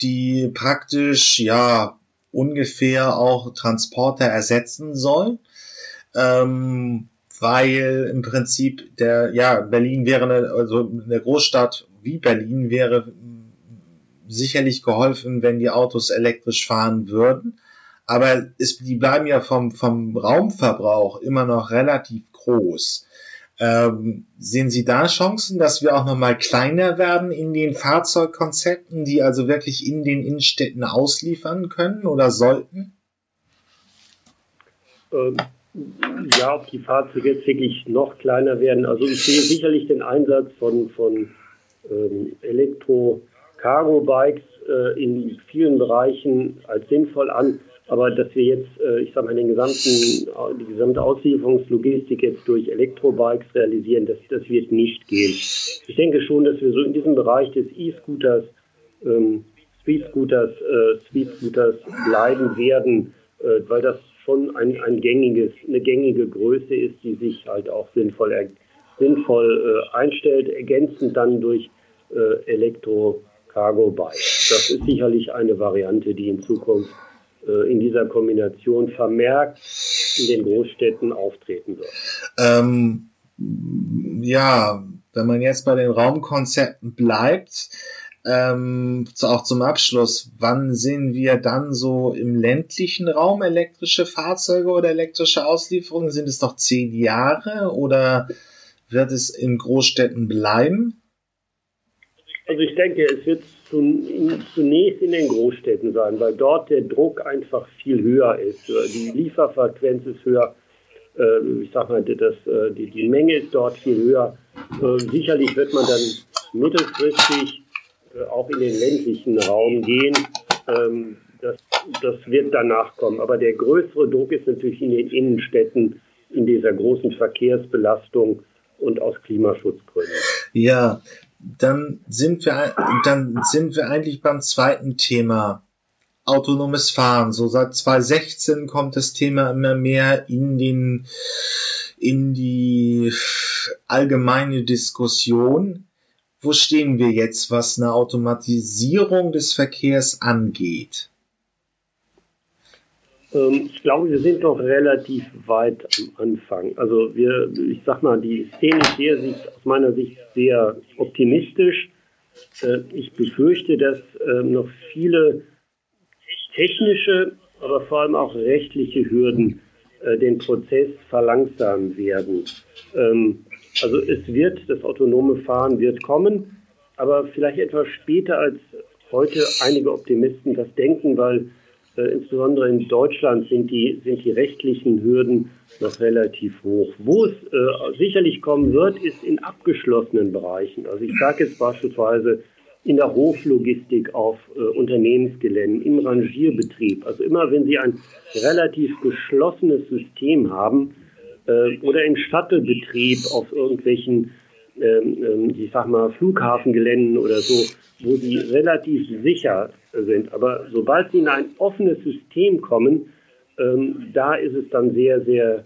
die 0.00 0.50
praktisch 0.54 1.38
ja 1.38 1.98
ungefähr 2.32 3.18
auch 3.18 3.52
Transporter 3.52 4.24
ersetzen 4.24 4.94
soll. 4.94 5.38
Ähm, 6.14 7.10
weil 7.38 8.10
im 8.10 8.22
Prinzip 8.22 8.96
der, 8.96 9.34
ja, 9.34 9.60
Berlin 9.60 10.06
wäre 10.06 10.24
eine, 10.24 10.50
also 10.52 10.90
eine 11.04 11.20
Großstadt 11.20 11.86
wie 12.02 12.16
Berlin 12.16 12.70
wäre 12.70 13.12
sicherlich 14.26 14.82
geholfen, 14.82 15.42
wenn 15.42 15.58
die 15.58 15.68
Autos 15.68 16.08
elektrisch 16.08 16.66
fahren 16.66 17.08
würden. 17.08 17.58
Aber 18.08 18.46
es, 18.58 18.78
die 18.78 18.96
bleiben 18.96 19.26
ja 19.26 19.40
vom, 19.40 19.70
vom 19.70 20.16
Raumverbrauch 20.16 21.20
immer 21.20 21.44
noch 21.44 21.70
relativ 21.70 22.22
groß. 22.32 23.06
Ähm, 23.60 24.26
sehen 24.38 24.70
Sie 24.70 24.86
da 24.86 25.06
Chancen, 25.06 25.58
dass 25.58 25.82
wir 25.82 25.94
auch 25.94 26.06
nochmal 26.06 26.38
kleiner 26.38 26.96
werden 26.96 27.32
in 27.32 27.52
den 27.52 27.74
Fahrzeugkonzepten, 27.74 29.04
die 29.04 29.20
also 29.20 29.46
wirklich 29.46 29.86
in 29.86 30.04
den 30.04 30.24
Innenstädten 30.24 30.84
ausliefern 30.84 31.68
können 31.68 32.06
oder 32.06 32.30
sollten? 32.30 32.94
Ähm, 35.12 35.36
ja, 36.38 36.54
ob 36.54 36.70
die 36.70 36.78
Fahrzeuge 36.78 37.34
jetzt 37.34 37.46
wirklich 37.46 37.86
noch 37.88 38.16
kleiner 38.18 38.58
werden. 38.58 38.86
Also 38.86 39.04
ich 39.04 39.22
sehe 39.22 39.42
sicherlich 39.42 39.86
den 39.86 40.00
Einsatz 40.00 40.50
von, 40.58 40.88
von 40.88 41.28
ähm, 41.90 42.36
Elektro-Cargo-Bikes 42.40 44.44
äh, 44.66 45.02
in 45.02 45.38
vielen 45.50 45.78
Bereichen 45.78 46.62
als 46.66 46.88
sinnvoll 46.88 47.30
an. 47.30 47.60
Aber 47.88 48.10
dass 48.10 48.34
wir 48.34 48.44
jetzt, 48.44 48.68
äh, 48.80 49.00
ich 49.00 49.14
sage 49.14 49.26
mal, 49.26 49.34
den 49.34 49.48
gesamten, 49.48 50.28
die 50.60 50.64
gesamte 50.66 51.02
Auslieferungslogistik 51.02 52.22
jetzt 52.22 52.46
durch 52.46 52.68
Elektrobikes 52.68 53.46
realisieren, 53.54 54.06
das, 54.06 54.18
das 54.28 54.48
wird 54.48 54.70
nicht 54.70 55.08
gehen. 55.08 55.32
Ich 55.86 55.96
denke 55.96 56.20
schon, 56.22 56.44
dass 56.44 56.60
wir 56.60 56.70
so 56.72 56.82
in 56.82 56.92
diesem 56.92 57.14
Bereich 57.14 57.50
des 57.52 57.66
E-Scooters, 57.74 58.44
ähm, 59.04 59.44
Speed-Scooters, 59.80 60.50
äh, 60.60 60.98
Speed-Scooters 61.08 61.76
bleiben 62.10 62.56
werden, 62.58 63.14
äh, 63.40 63.60
weil 63.68 63.80
das 63.80 63.98
schon 64.24 64.54
ein, 64.56 64.78
ein 64.82 65.00
gängiges, 65.00 65.52
eine 65.66 65.80
gängige 65.80 66.28
Größe 66.28 66.74
ist, 66.74 66.96
die 67.02 67.14
sich 67.14 67.46
halt 67.48 67.70
auch 67.70 67.88
sinnvoll, 67.94 68.50
sinnvoll 68.98 69.82
äh, 69.92 69.96
einstellt, 69.96 70.50
ergänzend 70.50 71.16
dann 71.16 71.40
durch 71.40 71.70
äh, 72.10 72.44
Elektro-Cargo-Bike. 72.44 74.12
Das 74.12 74.70
ist 74.70 74.84
sicherlich 74.84 75.32
eine 75.32 75.58
Variante, 75.58 76.14
die 76.14 76.28
in 76.28 76.42
Zukunft 76.42 76.90
äh, 76.90 77.07
in 77.46 77.80
dieser 77.80 78.06
Kombination 78.06 78.90
vermerkt 78.90 79.60
in 80.18 80.26
den 80.26 80.42
Großstädten 80.42 81.12
auftreten 81.12 81.78
wird. 81.78 81.88
Ähm, 82.38 83.10
ja, 84.22 84.84
wenn 85.12 85.26
man 85.26 85.40
jetzt 85.40 85.64
bei 85.64 85.74
den 85.74 85.90
Raumkonzepten 85.90 86.94
bleibt, 86.94 87.70
ähm, 88.26 89.06
auch 89.22 89.44
zum 89.44 89.62
Abschluss, 89.62 90.32
wann 90.38 90.74
sehen 90.74 91.14
wir 91.14 91.36
dann 91.36 91.72
so 91.72 92.12
im 92.12 92.34
ländlichen 92.34 93.08
Raum 93.08 93.42
elektrische 93.42 94.06
Fahrzeuge 94.06 94.68
oder 94.68 94.90
elektrische 94.90 95.46
Auslieferungen? 95.46 96.10
Sind 96.10 96.28
es 96.28 96.42
noch 96.42 96.56
zehn 96.56 96.92
Jahre 96.92 97.72
oder 97.72 98.28
wird 98.90 99.12
es 99.12 99.30
in 99.30 99.56
Großstädten 99.56 100.28
bleiben? 100.28 101.02
Also 102.46 102.60
ich 102.62 102.74
denke, 102.74 103.04
es 103.04 103.26
wird 103.26 103.42
zunächst 103.70 105.02
in 105.02 105.12
den 105.12 105.28
Großstädten 105.28 105.92
sein, 105.92 106.18
weil 106.20 106.34
dort 106.34 106.70
der 106.70 106.82
Druck 106.82 107.24
einfach 107.26 107.66
viel 107.82 108.02
höher 108.02 108.38
ist. 108.38 108.68
Die 108.68 109.10
Lieferfrequenz 109.14 110.06
ist 110.06 110.24
höher. 110.24 110.54
Äh, 111.18 111.62
ich 111.62 111.70
sage 111.72 111.92
mal, 111.92 112.02
das, 112.02 112.34
äh, 112.46 112.72
die, 112.72 112.90
die 112.90 113.08
Menge 113.08 113.36
ist 113.36 113.54
dort 113.54 113.76
viel 113.76 113.96
höher. 113.96 114.36
Äh, 114.82 114.98
sicherlich 115.10 115.56
wird 115.56 115.72
man 115.72 115.84
dann 115.86 116.00
mittelfristig 116.52 117.62
auch 118.30 118.48
in 118.50 118.58
den 118.58 118.78
ländlichen 118.78 119.38
Raum 119.38 119.82
gehen. 119.82 120.16
Ähm, 120.66 121.18
das, 121.40 121.56
das 122.02 122.16
wird 122.26 122.52
danach 122.52 122.96
kommen. 122.96 123.20
Aber 123.20 123.38
der 123.38 123.52
größere 123.52 124.08
Druck 124.08 124.32
ist 124.32 124.46
natürlich 124.46 124.82
in 124.82 124.90
den 124.90 125.08
Innenstädten, 125.08 126.00
in 126.30 126.46
dieser 126.46 126.72
großen 126.72 127.12
Verkehrsbelastung 127.12 128.42
und 128.78 129.00
aus 129.00 129.16
Klimaschutzgründen. 129.22 130.12
Ja, 130.52 131.00
dann 131.38 132.00
sind 132.08 132.44
wir, 132.44 132.74
dann 133.04 133.40
sind 133.50 133.76
wir 133.76 133.88
eigentlich 133.88 134.20
beim 134.22 134.40
zweiten 134.40 134.96
Thema. 134.96 135.62
Autonomes 136.24 136.90
Fahren. 136.90 137.32
So 137.32 137.48
seit 137.48 137.74
2016 137.74 138.66
kommt 138.66 138.96
das 138.96 139.12
Thema 139.14 139.50
immer 139.50 139.74
mehr 139.74 140.28
in 140.28 140.58
den, 140.58 141.06
in 141.96 142.34
die 142.34 143.12
allgemeine 143.86 144.64
Diskussion 144.64 145.88
wo 146.40 146.52
stehen 146.52 146.98
wir 146.98 147.10
jetzt, 147.10 147.50
was 147.50 147.78
eine 147.78 147.92
Automatisierung 147.92 149.32
des 149.32 149.52
Verkehrs 149.52 150.22
angeht? 150.22 151.10
Ähm, 153.34 153.70
ich 153.72 153.82
glaube, 153.82 154.10
wir 154.10 154.18
sind 154.18 154.40
noch 154.40 154.58
relativ 154.58 155.24
weit 155.46 155.86
am 155.98 156.10
Anfang. 156.16 156.76
Also 156.76 157.14
wir, 157.14 157.50
ich 157.70 157.80
sag 157.84 158.02
mal, 158.02 158.20
die 158.20 158.50
Szene 158.56 158.78
ist 158.78 158.96
sehr, 158.96 159.18
aus 159.18 159.64
meiner 159.64 159.92
Sicht 159.92 160.18
sehr 160.34 160.76
optimistisch. 160.96 161.90
Äh, 162.62 162.78
ich 162.92 163.12
befürchte, 163.12 163.76
dass 163.76 163.98
ähm, 164.26 164.52
noch 164.52 164.68
viele 164.92 165.42
technische, 166.54 167.32
aber 167.60 167.82
vor 167.82 168.00
allem 168.00 168.14
auch 168.14 168.34
rechtliche 168.34 169.08
Hürden 169.10 169.60
äh, 170.00 170.16
den 170.18 170.38
Prozess 170.38 170.88
verlangsamen 171.08 171.96
werden. 171.96 172.44
Ähm, 172.94 173.44
also 173.82 173.98
es 173.98 174.26
wird, 174.26 174.60
das 174.68 174.82
autonome 174.82 175.36
Fahren 175.42 175.78
wird 175.78 176.02
kommen, 176.02 176.56
aber 176.96 177.28
vielleicht 177.28 177.58
etwas 177.58 177.86
später 177.88 178.38
als 178.38 178.58
heute 179.12 179.40
einige 179.60 179.92
Optimisten 179.92 180.54
das 180.54 180.72
denken, 180.74 181.16
weil 181.16 181.50
insbesondere 182.02 182.68
in 182.68 182.88
Deutschland 182.88 183.48
sind 183.48 183.70
die, 183.70 184.00
sind 184.04 184.24
die 184.24 184.30
rechtlichen 184.30 185.02
Hürden 185.02 185.50
noch 185.80 185.98
relativ 186.00 186.54
hoch. 186.62 186.92
Wo 186.98 187.26
es 187.26 187.32
äh, 187.32 187.98
sicherlich 187.98 188.40
kommen 188.40 188.72
wird, 188.72 189.02
ist 189.02 189.22
in 189.24 189.38
abgeschlossenen 189.38 190.32
Bereichen. 190.32 190.86
Also 190.86 191.04
ich 191.04 191.12
sage 191.18 191.44
jetzt 191.44 191.58
beispielsweise 191.58 192.42
in 192.84 192.96
der 192.96 193.14
Hoflogistik 193.14 194.14
auf 194.14 194.38
äh, 194.56 194.60
Unternehmensgeländen, 194.60 195.82
im 195.82 195.98
Rangierbetrieb. 195.98 197.06
Also 197.06 197.24
immer 197.24 197.50
wenn 197.50 197.64
Sie 197.64 197.78
ein 197.78 197.98
relativ 198.42 198.90
geschlossenes 199.02 199.88
System 199.88 200.50
haben 200.50 200.94
äh, 201.46 201.78
oder 201.80 202.04
im 202.04 202.16
Shuttle-Betrieb 202.16 203.18
auf 203.32 203.52
irgendwelchen, 203.52 204.30
ähm, 204.80 205.24
ähm, 205.24 205.50
ich 205.50 205.70
sag 205.72 205.86
mal, 205.88 206.10
Flughafengeländen 206.12 207.18
oder 207.18 207.40
so, 207.40 207.54
wo 208.04 208.14
Sie 208.16 208.38
relativ 208.38 209.08
sicher 209.22 209.70
sind. 209.92 210.32
Aber 210.32 210.66
sobald 210.72 211.10
Sie 211.12 211.18
in 211.18 211.28
ein 211.28 211.46
offenes 211.58 211.98
System 212.04 212.60
kommen, 212.60 213.12
ähm, 213.58 214.10
da 214.12 214.34
ist 214.34 214.54
es 214.54 214.68
dann 214.70 214.94
sehr, 214.94 215.20
sehr 215.24 215.64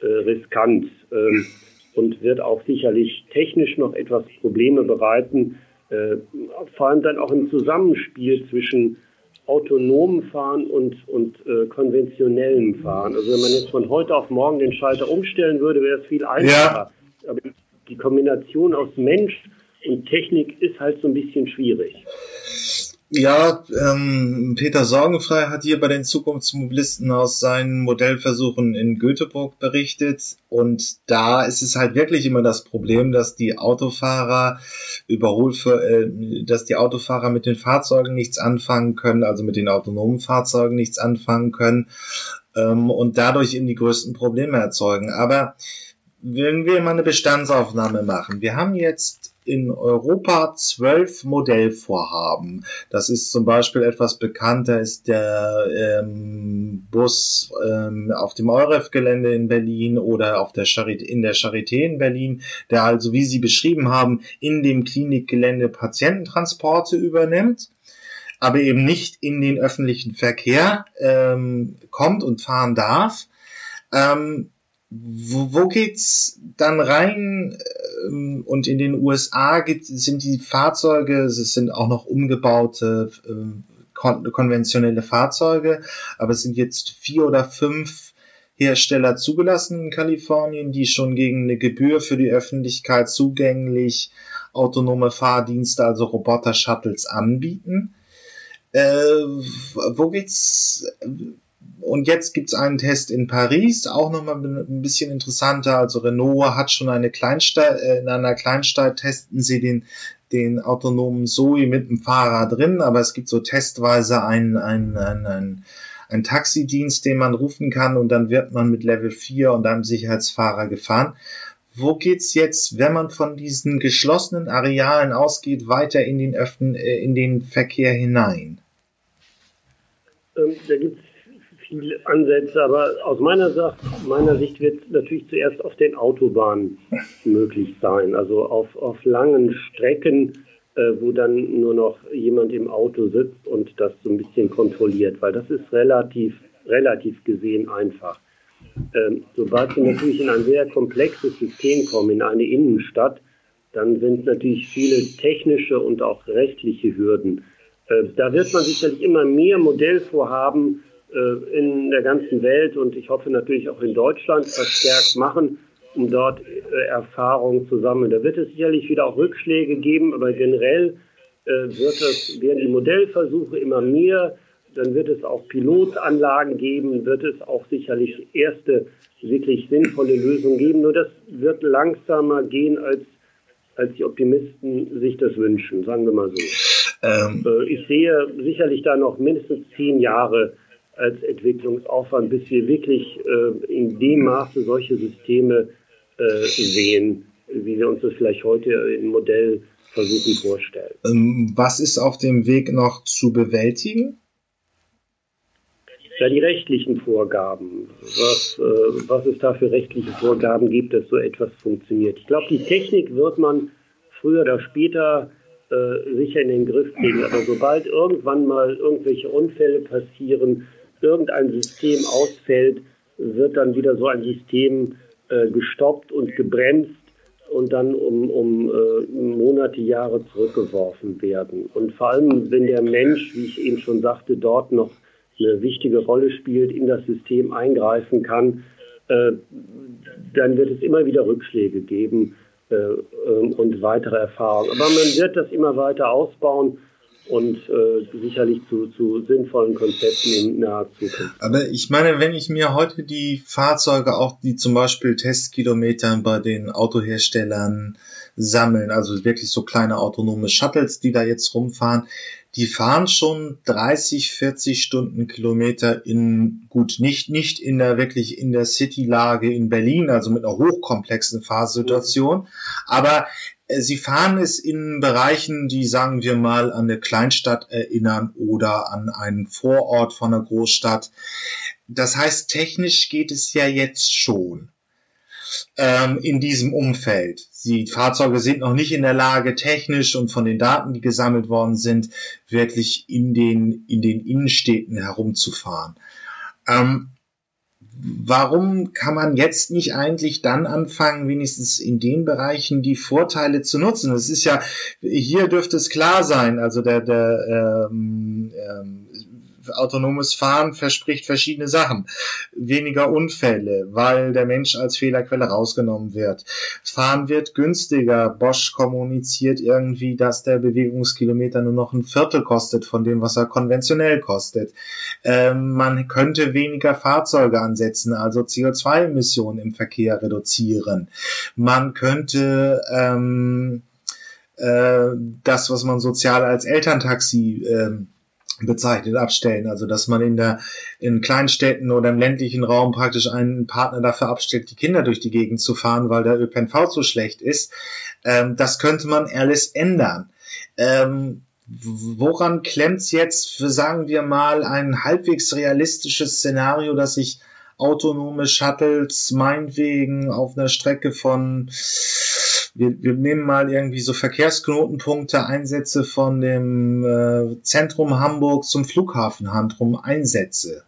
äh, 0.00 0.06
riskant 0.06 0.86
ähm, 1.12 1.46
und 1.94 2.22
wird 2.22 2.40
auch 2.40 2.64
sicherlich 2.66 3.24
technisch 3.32 3.76
noch 3.78 3.94
etwas 3.94 4.24
Probleme 4.40 4.82
bereiten, 4.82 5.58
äh, 5.90 6.16
vor 6.76 6.88
allem 6.88 7.02
dann 7.02 7.18
auch 7.18 7.30
im 7.30 7.50
Zusammenspiel 7.50 8.48
zwischen 8.48 8.96
autonomem 9.46 10.22
Fahren 10.30 10.66
und, 10.66 10.96
und 11.06 11.36
äh, 11.46 11.66
konventionellem 11.66 12.76
Fahren. 12.76 13.14
Also 13.14 13.30
wenn 13.30 13.40
man 13.40 13.50
jetzt 13.50 13.70
von 13.70 13.88
heute 13.90 14.16
auf 14.16 14.30
morgen 14.30 14.58
den 14.58 14.72
Schalter 14.72 15.08
umstellen 15.10 15.60
würde, 15.60 15.82
wäre 15.82 16.00
es 16.00 16.06
viel 16.06 16.24
einfacher. 16.24 16.90
Ja. 17.24 17.30
Aber 17.30 17.40
die 17.40 17.52
Kombination 17.96 18.74
aus 18.74 18.88
Mensch 18.96 19.34
und 19.86 20.06
Technik 20.06 20.60
ist 20.60 20.80
halt 20.80 21.00
so 21.02 21.08
ein 21.08 21.14
bisschen 21.14 21.46
schwierig. 21.48 21.94
Ja, 23.16 23.62
ähm, 23.80 24.56
Peter 24.58 24.84
Sorgenfrei 24.84 25.44
hat 25.46 25.62
hier 25.62 25.78
bei 25.78 25.86
den 25.86 26.02
Zukunftsmobilisten 26.02 27.12
aus 27.12 27.38
seinen 27.38 27.82
Modellversuchen 27.82 28.74
in 28.74 28.98
Göteborg 28.98 29.58
berichtet. 29.60 30.36
Und 30.48 30.96
da 31.06 31.44
ist 31.44 31.62
es 31.62 31.76
halt 31.76 31.94
wirklich 31.94 32.26
immer 32.26 32.42
das 32.42 32.64
Problem, 32.64 33.12
dass 33.12 33.36
die 33.36 33.56
Autofahrer 33.56 34.58
Überholver, 35.06 35.84
äh, 35.84 36.10
dass 36.44 36.64
die 36.64 36.74
Autofahrer 36.74 37.30
mit 37.30 37.46
den 37.46 37.54
Fahrzeugen 37.54 38.14
nichts 38.14 38.38
anfangen 38.38 38.96
können, 38.96 39.22
also 39.22 39.44
mit 39.44 39.54
den 39.54 39.68
autonomen 39.68 40.18
Fahrzeugen 40.18 40.74
nichts 40.74 40.98
anfangen 40.98 41.52
können 41.52 41.90
ähm, 42.56 42.90
und 42.90 43.16
dadurch 43.16 43.54
eben 43.54 43.68
die 43.68 43.76
größten 43.76 44.14
Probleme 44.14 44.56
erzeugen. 44.56 45.10
Aber 45.10 45.54
wenn 46.26 46.64
wir 46.64 46.80
mal 46.80 46.92
eine 46.92 47.02
Bestandsaufnahme 47.02 48.02
machen, 48.02 48.40
wir 48.40 48.56
haben 48.56 48.74
jetzt 48.74 49.34
in 49.44 49.70
Europa 49.70 50.54
zwölf 50.56 51.22
Modellvorhaben. 51.22 52.64
Das 52.88 53.10
ist 53.10 53.30
zum 53.30 53.44
Beispiel 53.44 53.82
etwas 53.82 54.18
bekannter, 54.18 54.80
ist 54.80 55.06
der 55.06 55.66
ähm, 55.76 56.86
Bus 56.90 57.52
ähm, 57.68 58.10
auf 58.16 58.32
dem 58.32 58.48
EUREF-Gelände 58.48 59.34
in 59.34 59.48
Berlin 59.48 59.98
oder 59.98 60.40
auf 60.40 60.52
der 60.52 60.64
Charité, 60.64 61.02
in 61.02 61.20
der 61.20 61.34
Charité 61.34 61.84
in 61.84 61.98
Berlin, 61.98 62.40
der 62.70 62.84
also, 62.84 63.12
wie 63.12 63.26
Sie 63.26 63.38
beschrieben 63.38 63.90
haben, 63.90 64.22
in 64.40 64.62
dem 64.62 64.84
Klinikgelände 64.84 65.68
Patiententransporte 65.68 66.96
übernimmt 66.96 67.70
aber 68.40 68.60
eben 68.60 68.84
nicht 68.84 69.16
in 69.22 69.40
den 69.40 69.58
öffentlichen 69.58 70.14
Verkehr 70.14 70.84
ähm, 71.00 71.76
kommt 71.90 72.22
und 72.22 72.42
fahren 72.42 72.74
darf. 72.74 73.26
Ähm, 73.90 74.50
wo, 74.90 75.52
wo 75.52 75.68
geht's 75.68 76.40
dann 76.56 76.80
rein? 76.80 77.58
Ähm, 78.06 78.44
und 78.46 78.66
in 78.66 78.78
den 78.78 78.94
USA 78.94 79.60
gibt, 79.60 79.86
sind 79.86 80.22
die 80.22 80.38
Fahrzeuge, 80.38 81.22
es 81.22 81.36
sind 81.54 81.70
auch 81.70 81.88
noch 81.88 82.06
umgebaute 82.06 83.10
ähm, 83.28 83.64
kon 83.94 84.30
konventionelle 84.32 85.02
Fahrzeuge, 85.02 85.82
aber 86.18 86.32
es 86.32 86.42
sind 86.42 86.56
jetzt 86.56 86.90
vier 86.90 87.24
oder 87.26 87.44
fünf 87.44 88.12
Hersteller 88.56 89.16
zugelassen 89.16 89.84
in 89.84 89.90
Kalifornien, 89.90 90.72
die 90.72 90.86
schon 90.86 91.16
gegen 91.16 91.44
eine 91.44 91.56
Gebühr 91.56 92.00
für 92.00 92.16
die 92.16 92.30
Öffentlichkeit 92.30 93.08
zugänglich 93.08 94.10
autonome 94.52 95.10
Fahrdienste, 95.10 95.84
also 95.84 96.04
Roboter-Shuttles 96.04 97.06
anbieten. 97.06 97.94
Äh, 98.72 98.82
wo 98.84 100.10
geht's? 100.10 100.86
Und 101.84 102.08
jetzt 102.08 102.32
gibt's 102.32 102.54
einen 102.54 102.78
Test 102.78 103.10
in 103.10 103.26
Paris, 103.26 103.86
auch 103.86 104.10
nochmal 104.10 104.36
ein 104.36 104.80
bisschen 104.80 105.10
interessanter. 105.10 105.78
Also 105.78 105.98
Renault 105.98 106.54
hat 106.54 106.70
schon 106.70 106.88
eine 106.88 107.10
Kleinstadt, 107.10 107.78
äh, 107.78 107.98
in 107.98 108.08
einer 108.08 108.34
Kleinstadt 108.34 109.00
testen 109.00 109.42
sie 109.42 109.60
den, 109.60 109.84
den 110.32 110.60
autonomen 110.60 111.26
Zoe 111.26 111.66
mit 111.66 111.90
dem 111.90 111.98
Fahrer 111.98 112.48
drin, 112.48 112.80
aber 112.80 113.00
es 113.00 113.12
gibt 113.12 113.28
so 113.28 113.40
testweise 113.40 114.24
einen, 114.24 114.56
einen, 114.56 114.96
einen, 114.96 115.26
einen, 115.26 115.64
einen 116.08 116.24
Taxidienst, 116.24 117.04
den 117.04 117.18
man 117.18 117.34
rufen 117.34 117.70
kann 117.70 117.98
und 117.98 118.08
dann 118.08 118.30
wird 118.30 118.52
man 118.52 118.70
mit 118.70 118.82
Level 118.82 119.10
4 119.10 119.52
und 119.52 119.66
einem 119.66 119.84
Sicherheitsfahrer 119.84 120.68
gefahren. 120.68 121.12
Wo 121.74 121.96
geht's 121.96 122.32
jetzt, 122.32 122.78
wenn 122.78 122.94
man 122.94 123.10
von 123.10 123.36
diesen 123.36 123.78
geschlossenen 123.78 124.48
Arealen 124.48 125.12
ausgeht, 125.12 125.68
weiter 125.68 126.02
in 126.02 126.16
den 126.16 126.34
Öffnen, 126.34 126.76
äh, 126.76 126.96
in 126.96 127.14
den 127.14 127.42
Verkehr 127.42 127.92
hinein? 127.92 128.58
Ähm, 130.34 130.56
da 130.66 130.76
gibt 130.76 130.98
es 130.98 131.03
viele 131.80 132.06
Ansätze, 132.06 132.62
aber 132.62 132.90
aus 133.04 133.20
meiner, 133.20 133.50
Sache, 133.50 133.76
meiner 134.06 134.36
Sicht 134.36 134.60
wird 134.60 134.90
natürlich 134.90 135.28
zuerst 135.28 135.64
auf 135.64 135.74
den 135.76 135.94
Autobahnen 135.94 136.78
möglich 137.24 137.74
sein. 137.80 138.14
Also 138.14 138.46
auf, 138.46 138.76
auf 138.76 139.04
langen 139.04 139.54
Strecken, 139.54 140.44
äh, 140.76 140.92
wo 141.00 141.12
dann 141.12 141.60
nur 141.60 141.74
noch 141.74 141.98
jemand 142.12 142.52
im 142.52 142.68
Auto 142.68 143.08
sitzt 143.08 143.46
und 143.46 143.72
das 143.78 143.92
so 144.02 144.10
ein 144.10 144.18
bisschen 144.18 144.50
kontrolliert, 144.50 145.20
weil 145.20 145.32
das 145.32 145.48
ist 145.50 145.72
relativ, 145.72 146.34
relativ 146.66 147.22
gesehen 147.24 147.68
einfach. 147.68 148.20
Ähm, 148.94 149.24
sobald 149.36 149.76
wir 149.76 149.84
natürlich 149.84 150.20
in 150.20 150.30
ein 150.30 150.44
sehr 150.44 150.66
komplexes 150.68 151.38
System 151.38 151.86
kommen, 151.86 152.10
in 152.10 152.22
eine 152.22 152.44
Innenstadt, 152.44 153.20
dann 153.72 153.98
sind 154.00 154.24
natürlich 154.24 154.68
viele 154.68 155.02
technische 155.20 155.78
und 155.78 156.00
auch 156.00 156.26
rechtliche 156.26 156.96
Hürden. 156.96 157.44
Äh, 157.88 158.04
da 158.16 158.32
wird 158.32 158.52
man 158.52 158.62
sicherlich 158.62 159.02
immer 159.02 159.24
mehr 159.24 159.58
Modellvorhaben 159.58 160.82
in 161.14 161.90
der 161.90 162.02
ganzen 162.02 162.42
Welt 162.42 162.76
und 162.76 162.96
ich 162.96 163.08
hoffe 163.08 163.30
natürlich 163.30 163.68
auch 163.68 163.80
in 163.82 163.94
Deutschland 163.94 164.46
verstärkt 164.46 165.16
machen, 165.16 165.58
um 165.94 166.10
dort 166.10 166.40
äh, 166.40 166.86
Erfahrungen 166.88 167.68
zu 167.68 167.78
sammeln. 167.78 168.10
Da 168.10 168.22
wird 168.22 168.36
es 168.36 168.48
sicherlich 168.48 168.88
wieder 168.88 169.06
auch 169.06 169.16
Rückschläge 169.16 169.76
geben, 169.76 170.12
aber 170.12 170.32
generell 170.32 170.96
äh, 171.44 171.50
wird 171.50 172.00
es, 172.00 172.38
werden 172.40 172.58
die 172.58 172.68
Modellversuche 172.68 173.58
immer 173.58 173.80
mehr. 173.80 174.36
Dann 174.74 174.94
wird 174.94 175.08
es 175.08 175.22
auch 175.22 175.46
Pilotanlagen 175.48 176.58
geben, 176.58 177.06
wird 177.06 177.22
es 177.22 177.40
auch 177.42 177.64
sicherlich 177.70 178.26
erste 178.32 178.86
wirklich 179.22 179.68
sinnvolle 179.70 180.16
Lösungen 180.16 180.58
geben. 180.58 180.80
Nur 180.80 180.92
das 180.92 181.06
wird 181.28 181.62
langsamer 181.62 182.42
gehen, 182.42 182.76
als, 182.76 183.02
als 183.76 183.94
die 183.94 184.04
Optimisten 184.04 185.00
sich 185.00 185.16
das 185.16 185.36
wünschen, 185.36 185.84
sagen 185.84 186.04
wir 186.06 186.12
mal 186.12 186.30
so. 186.30 186.42
Ähm. 187.02 187.46
Ich 187.68 187.86
sehe 187.86 188.26
sicherlich 188.42 188.82
da 188.82 188.96
noch 188.96 189.18
mindestens 189.18 189.64
zehn 189.76 190.00
Jahre 190.00 190.54
als 190.96 191.22
Entwicklungsaufwand, 191.22 192.30
bis 192.30 192.48
wir 192.50 192.66
wirklich 192.66 193.18
äh, 193.18 193.72
in 193.72 193.98
dem 193.98 194.24
Maße 194.24 194.62
solche 194.62 194.96
Systeme 194.96 195.68
äh, 196.18 196.46
sehen, 196.46 197.26
wie 197.48 197.78
wir 197.78 197.88
uns 197.88 198.00
das 198.02 198.14
vielleicht 198.14 198.44
heute 198.44 198.70
in 198.70 199.08
Modellversuchen 199.08 200.34
vorstellen. 200.42 200.94
Ähm, 201.04 201.52
was 201.56 201.80
ist 201.80 201.98
auf 201.98 202.18
dem 202.18 202.46
Weg 202.46 202.72
noch 202.72 203.04
zu 203.04 203.32
bewältigen? 203.32 204.18
Ja, 206.20 206.28
die 206.28 206.38
rechtlichen 206.38 207.00
Vorgaben. 207.00 207.88
Was, 208.00 208.58
äh, 208.60 209.08
was 209.08 209.26
es 209.26 209.38
da 209.38 209.54
für 209.54 209.70
rechtliche 209.72 210.12
Vorgaben 210.12 210.70
gibt, 210.70 210.94
dass 210.94 211.08
so 211.08 211.16
etwas 211.16 211.50
funktioniert. 211.60 212.18
Ich 212.18 212.26
glaube, 212.26 212.46
die 212.48 212.62
Technik 212.62 213.14
wird 213.14 213.38
man 213.38 213.72
früher 214.20 214.42
oder 214.42 214.60
später 214.60 215.32
äh, 215.70 216.14
sicher 216.14 216.40
in 216.40 216.48
den 216.48 216.66
Griff 216.66 216.94
kriegen. 216.94 217.24
Aber 217.24 217.40
sobald 217.42 217.86
irgendwann 217.86 218.46
mal 218.46 218.76
irgendwelche 218.76 219.28
Unfälle 219.28 219.80
passieren, 219.80 220.68
irgendein 221.04 221.50
System 221.52 222.04
ausfällt, 222.06 222.82
wird 223.18 223.56
dann 223.56 223.74
wieder 223.74 223.96
so 223.96 224.08
ein 224.08 224.22
System 224.24 224.96
äh, 225.28 225.48
gestoppt 225.50 226.10
und 226.10 226.34
gebremst 226.36 226.90
und 227.50 227.72
dann 227.72 227.94
um, 227.94 228.30
um 228.30 228.70
äh, 228.70 229.06
Monate, 229.12 229.80
Jahre 229.80 230.24
zurückgeworfen 230.32 231.20
werden. 231.22 231.70
Und 231.74 231.92
vor 231.92 232.10
allem, 232.10 232.50
wenn 232.50 232.66
der 232.66 232.82
Mensch, 232.82 233.34
wie 233.34 233.44
ich 233.44 233.60
eben 233.60 233.78
schon 233.78 234.00
sagte, 234.00 234.36
dort 234.36 234.72
noch 234.72 234.90
eine 235.38 235.62
wichtige 235.62 235.98
Rolle 235.98 236.30
spielt, 236.30 236.72
in 236.72 236.86
das 236.86 237.04
System 237.06 237.52
eingreifen 237.52 238.22
kann, 238.22 238.64
äh, 239.08 239.32
dann 240.34 240.56
wird 240.56 240.70
es 240.70 240.82
immer 240.82 241.04
wieder 241.06 241.26
Rückschläge 241.26 241.80
geben 241.80 242.34
äh, 242.70 242.76
und 242.76 243.82
weitere 243.82 244.16
Erfahrungen. 244.16 244.70
Aber 244.70 244.88
man 244.90 245.16
wird 245.16 245.36
das 245.36 245.52
immer 245.52 245.76
weiter 245.76 246.10
ausbauen 246.10 246.78
und 247.26 247.56
äh, 247.68 248.06
sicherlich 248.20 248.60
zu, 248.68 248.88
zu 248.88 249.24
sinnvollen 249.26 249.74
Konzepten 249.74 250.32
in 250.32 250.58
naher 250.58 250.90
Zukunft. 250.98 251.34
Aber 251.38 251.68
ich 251.68 251.88
meine, 251.88 252.20
wenn 252.20 252.34
ich 252.34 252.48
mir 252.48 252.74
heute 252.74 253.02
die 253.02 253.42
Fahrzeuge, 253.46 254.14
auch 254.14 254.40
die 254.40 254.56
zum 254.56 254.74
Beispiel 254.74 255.16
Testkilometern 255.16 256.22
bei 256.22 256.38
den 256.38 256.70
Autoherstellern 256.70 257.96
sammeln, 258.36 258.90
also 258.90 259.24
wirklich 259.24 259.50
so 259.50 259.62
kleine 259.62 259.98
autonome 259.98 260.48
Shuttles, 260.48 261.00
die 261.00 261.12
da 261.12 261.22
jetzt 261.22 261.54
rumfahren, 261.54 262.08
die 262.56 262.66
fahren 262.66 263.08
schon 263.08 263.58
30, 263.64 264.32
40 264.32 264.82
Stundenkilometer 264.82 266.06
in, 266.06 266.66
gut, 266.68 266.96
nicht, 266.98 267.28
nicht 267.28 267.58
in 267.58 267.78
der, 267.78 267.96
wirklich 267.96 268.38
in 268.38 268.52
der 268.52 268.64
City-Lage 268.64 269.52
in 269.52 269.68
Berlin, 269.68 270.08
also 270.08 270.30
mit 270.30 270.44
einer 270.44 270.56
hochkomplexen 270.56 271.42
Fahrsituation, 271.42 272.46
aber 272.86 273.26
Sie 273.68 273.96
fahren 273.96 274.38
es 274.38 274.58
in 274.58 275.00
Bereichen, 275.00 275.68
die, 275.68 275.86
sagen 275.86 276.22
wir 276.22 276.36
mal, 276.36 276.72
an 276.72 276.84
eine 276.84 277.00
Kleinstadt 277.00 277.70
erinnern 277.70 278.32
oder 278.36 278.92
an 278.92 279.08
einen 279.08 279.46
Vorort 279.46 280.12
von 280.12 280.34
einer 280.34 280.44
Großstadt. 280.44 281.10
Das 281.88 282.16
heißt, 282.16 282.50
technisch 282.50 283.08
geht 283.08 283.30
es 283.30 283.52
ja 283.54 283.66
jetzt 283.66 284.14
schon 284.14 284.70
ähm, 285.76 286.18
in 286.18 286.40
diesem 286.40 286.74
Umfeld. 286.74 287.48
Die 287.64 287.86
Fahrzeuge 287.86 288.38
sind 288.38 288.58
noch 288.58 288.74
nicht 288.74 288.92
in 288.92 289.02
der 289.02 289.14
Lage, 289.14 289.54
technisch 289.54 290.14
und 290.14 290.30
von 290.30 290.44
den 290.44 290.58
Daten, 290.58 290.92
die 290.92 291.00
gesammelt 291.00 291.48
worden 291.48 291.76
sind, 291.76 292.10
wirklich 292.48 293.08
in 293.08 293.32
den, 293.32 293.84
in 293.88 294.02
den 294.02 294.26
Innenstädten 294.26 294.96
herumzufahren. 294.98 295.96
Ähm, 296.66 297.13
warum 298.02 298.92
kann 298.92 299.14
man 299.14 299.36
jetzt 299.36 299.70
nicht 299.70 299.94
eigentlich 299.94 300.42
dann 300.42 300.66
anfangen, 300.66 301.28
wenigstens 301.28 301.78
in 301.78 302.00
den 302.00 302.24
Bereichen 302.24 302.82
die 302.82 302.96
Vorteile 302.96 303.62
zu 303.62 303.78
nutzen? 303.78 304.12
Es 304.12 304.30
ist 304.30 304.44
ja, 304.44 304.60
hier 305.00 305.48
dürfte 305.48 305.76
es 305.76 305.90
klar 305.90 306.24
sein, 306.24 306.58
also 306.58 306.82
der, 306.82 307.00
der 307.00 307.88
ähm, 307.90 308.52
ähm, 308.54 309.06
autonomes 309.72 310.34
Fahren 310.34 310.74
verspricht 310.74 311.26
verschiedene 311.26 311.68
Sachen. 311.68 312.06
Weniger 312.52 313.10
Unfälle, 313.10 313.88
weil 313.90 314.32
der 314.32 314.46
Mensch 314.46 314.76
als 314.76 314.96
Fehlerquelle 314.96 315.46
rausgenommen 315.46 316.14
wird. 316.14 316.44
Fahren 316.82 317.28
wird 317.28 317.54
günstiger. 317.54 318.28
Bosch 318.28 318.72
kommuniziert 318.72 319.60
irgendwie, 319.60 320.16
dass 320.16 320.42
der 320.42 320.58
Bewegungskilometer 320.58 321.62
nur 321.62 321.72
noch 321.72 321.92
ein 321.92 322.04
Viertel 322.04 322.42
kostet 322.42 322.84
von 322.84 323.04
dem, 323.04 323.20
was 323.20 323.36
er 323.36 323.46
konventionell 323.46 324.20
kostet. 324.20 324.72
Ähm, 325.22 325.72
man 325.72 326.08
könnte 326.08 326.54
weniger 326.54 326.94
Fahrzeuge 326.94 327.60
ansetzen, 327.60 328.12
also 328.12 328.40
CO2-Emissionen 328.40 329.58
im 329.58 329.74
Verkehr 329.74 330.22
reduzieren. 330.22 331.08
Man 331.56 331.94
könnte 331.94 332.82
ähm, 332.92 333.82
äh, 334.56 335.10
das, 335.42 335.70
was 335.70 335.84
man 335.84 336.00
sozial 336.00 336.44
als 336.44 336.64
Elterntaxi 336.64 337.66
ähm, 337.68 338.08
bezeichnet 338.60 339.16
abstellen. 339.16 339.66
Also 339.66 339.86
dass 339.86 340.08
man 340.08 340.22
in 340.22 340.36
der 340.36 340.60
in 340.98 341.20
Kleinstädten 341.20 341.90
oder 341.90 342.10
im 342.10 342.18
ländlichen 342.18 342.64
Raum 342.64 342.92
praktisch 342.92 343.28
einen 343.28 343.66
Partner 343.66 344.00
dafür 344.00 344.28
abstellt, 344.28 344.70
die 344.70 344.76
Kinder 344.76 345.02
durch 345.02 345.20
die 345.20 345.30
Gegend 345.30 345.60
zu 345.60 345.74
fahren, 345.74 346.08
weil 346.08 346.22
der 346.22 346.38
ÖPNV 346.38 346.90
so 346.90 347.02
schlecht 347.02 347.42
ist. 347.42 347.72
Ähm, 348.24 348.56
das 348.56 348.78
könnte 348.78 349.08
man 349.08 349.26
alles 349.26 349.68
ändern. 349.68 350.30
Ähm, 350.76 351.42
woran 351.66 352.62
klemmt's 352.62 353.10
jetzt 353.10 353.56
für, 353.56 353.70
sagen 353.70 354.06
wir 354.06 354.22
mal, 354.22 354.64
ein 354.64 355.02
halbwegs 355.02 355.54
realistisches 355.54 356.38
Szenario, 356.38 356.94
dass 356.94 357.16
ich 357.16 357.40
autonome 357.76 358.46
Shuttles 358.46 359.30
meinetwegen 359.32 360.30
auf 360.30 360.56
einer 360.56 360.68
Strecke 360.68 361.12
von 361.12 361.70
wir, 362.74 363.02
wir 363.02 363.14
nehmen 363.14 363.42
mal 363.42 363.72
irgendwie 363.72 364.00
so 364.00 364.12
Verkehrsknotenpunkte, 364.12 365.46
Einsätze 365.46 366.04
von 366.04 366.40
dem 366.40 367.04
äh, 367.04 367.62
Zentrum 367.62 368.18
Hamburg 368.18 368.64
zum 368.64 368.84
Flughafen 368.84 369.52
Handrum 369.52 369.96
Einsätze. 369.96 370.84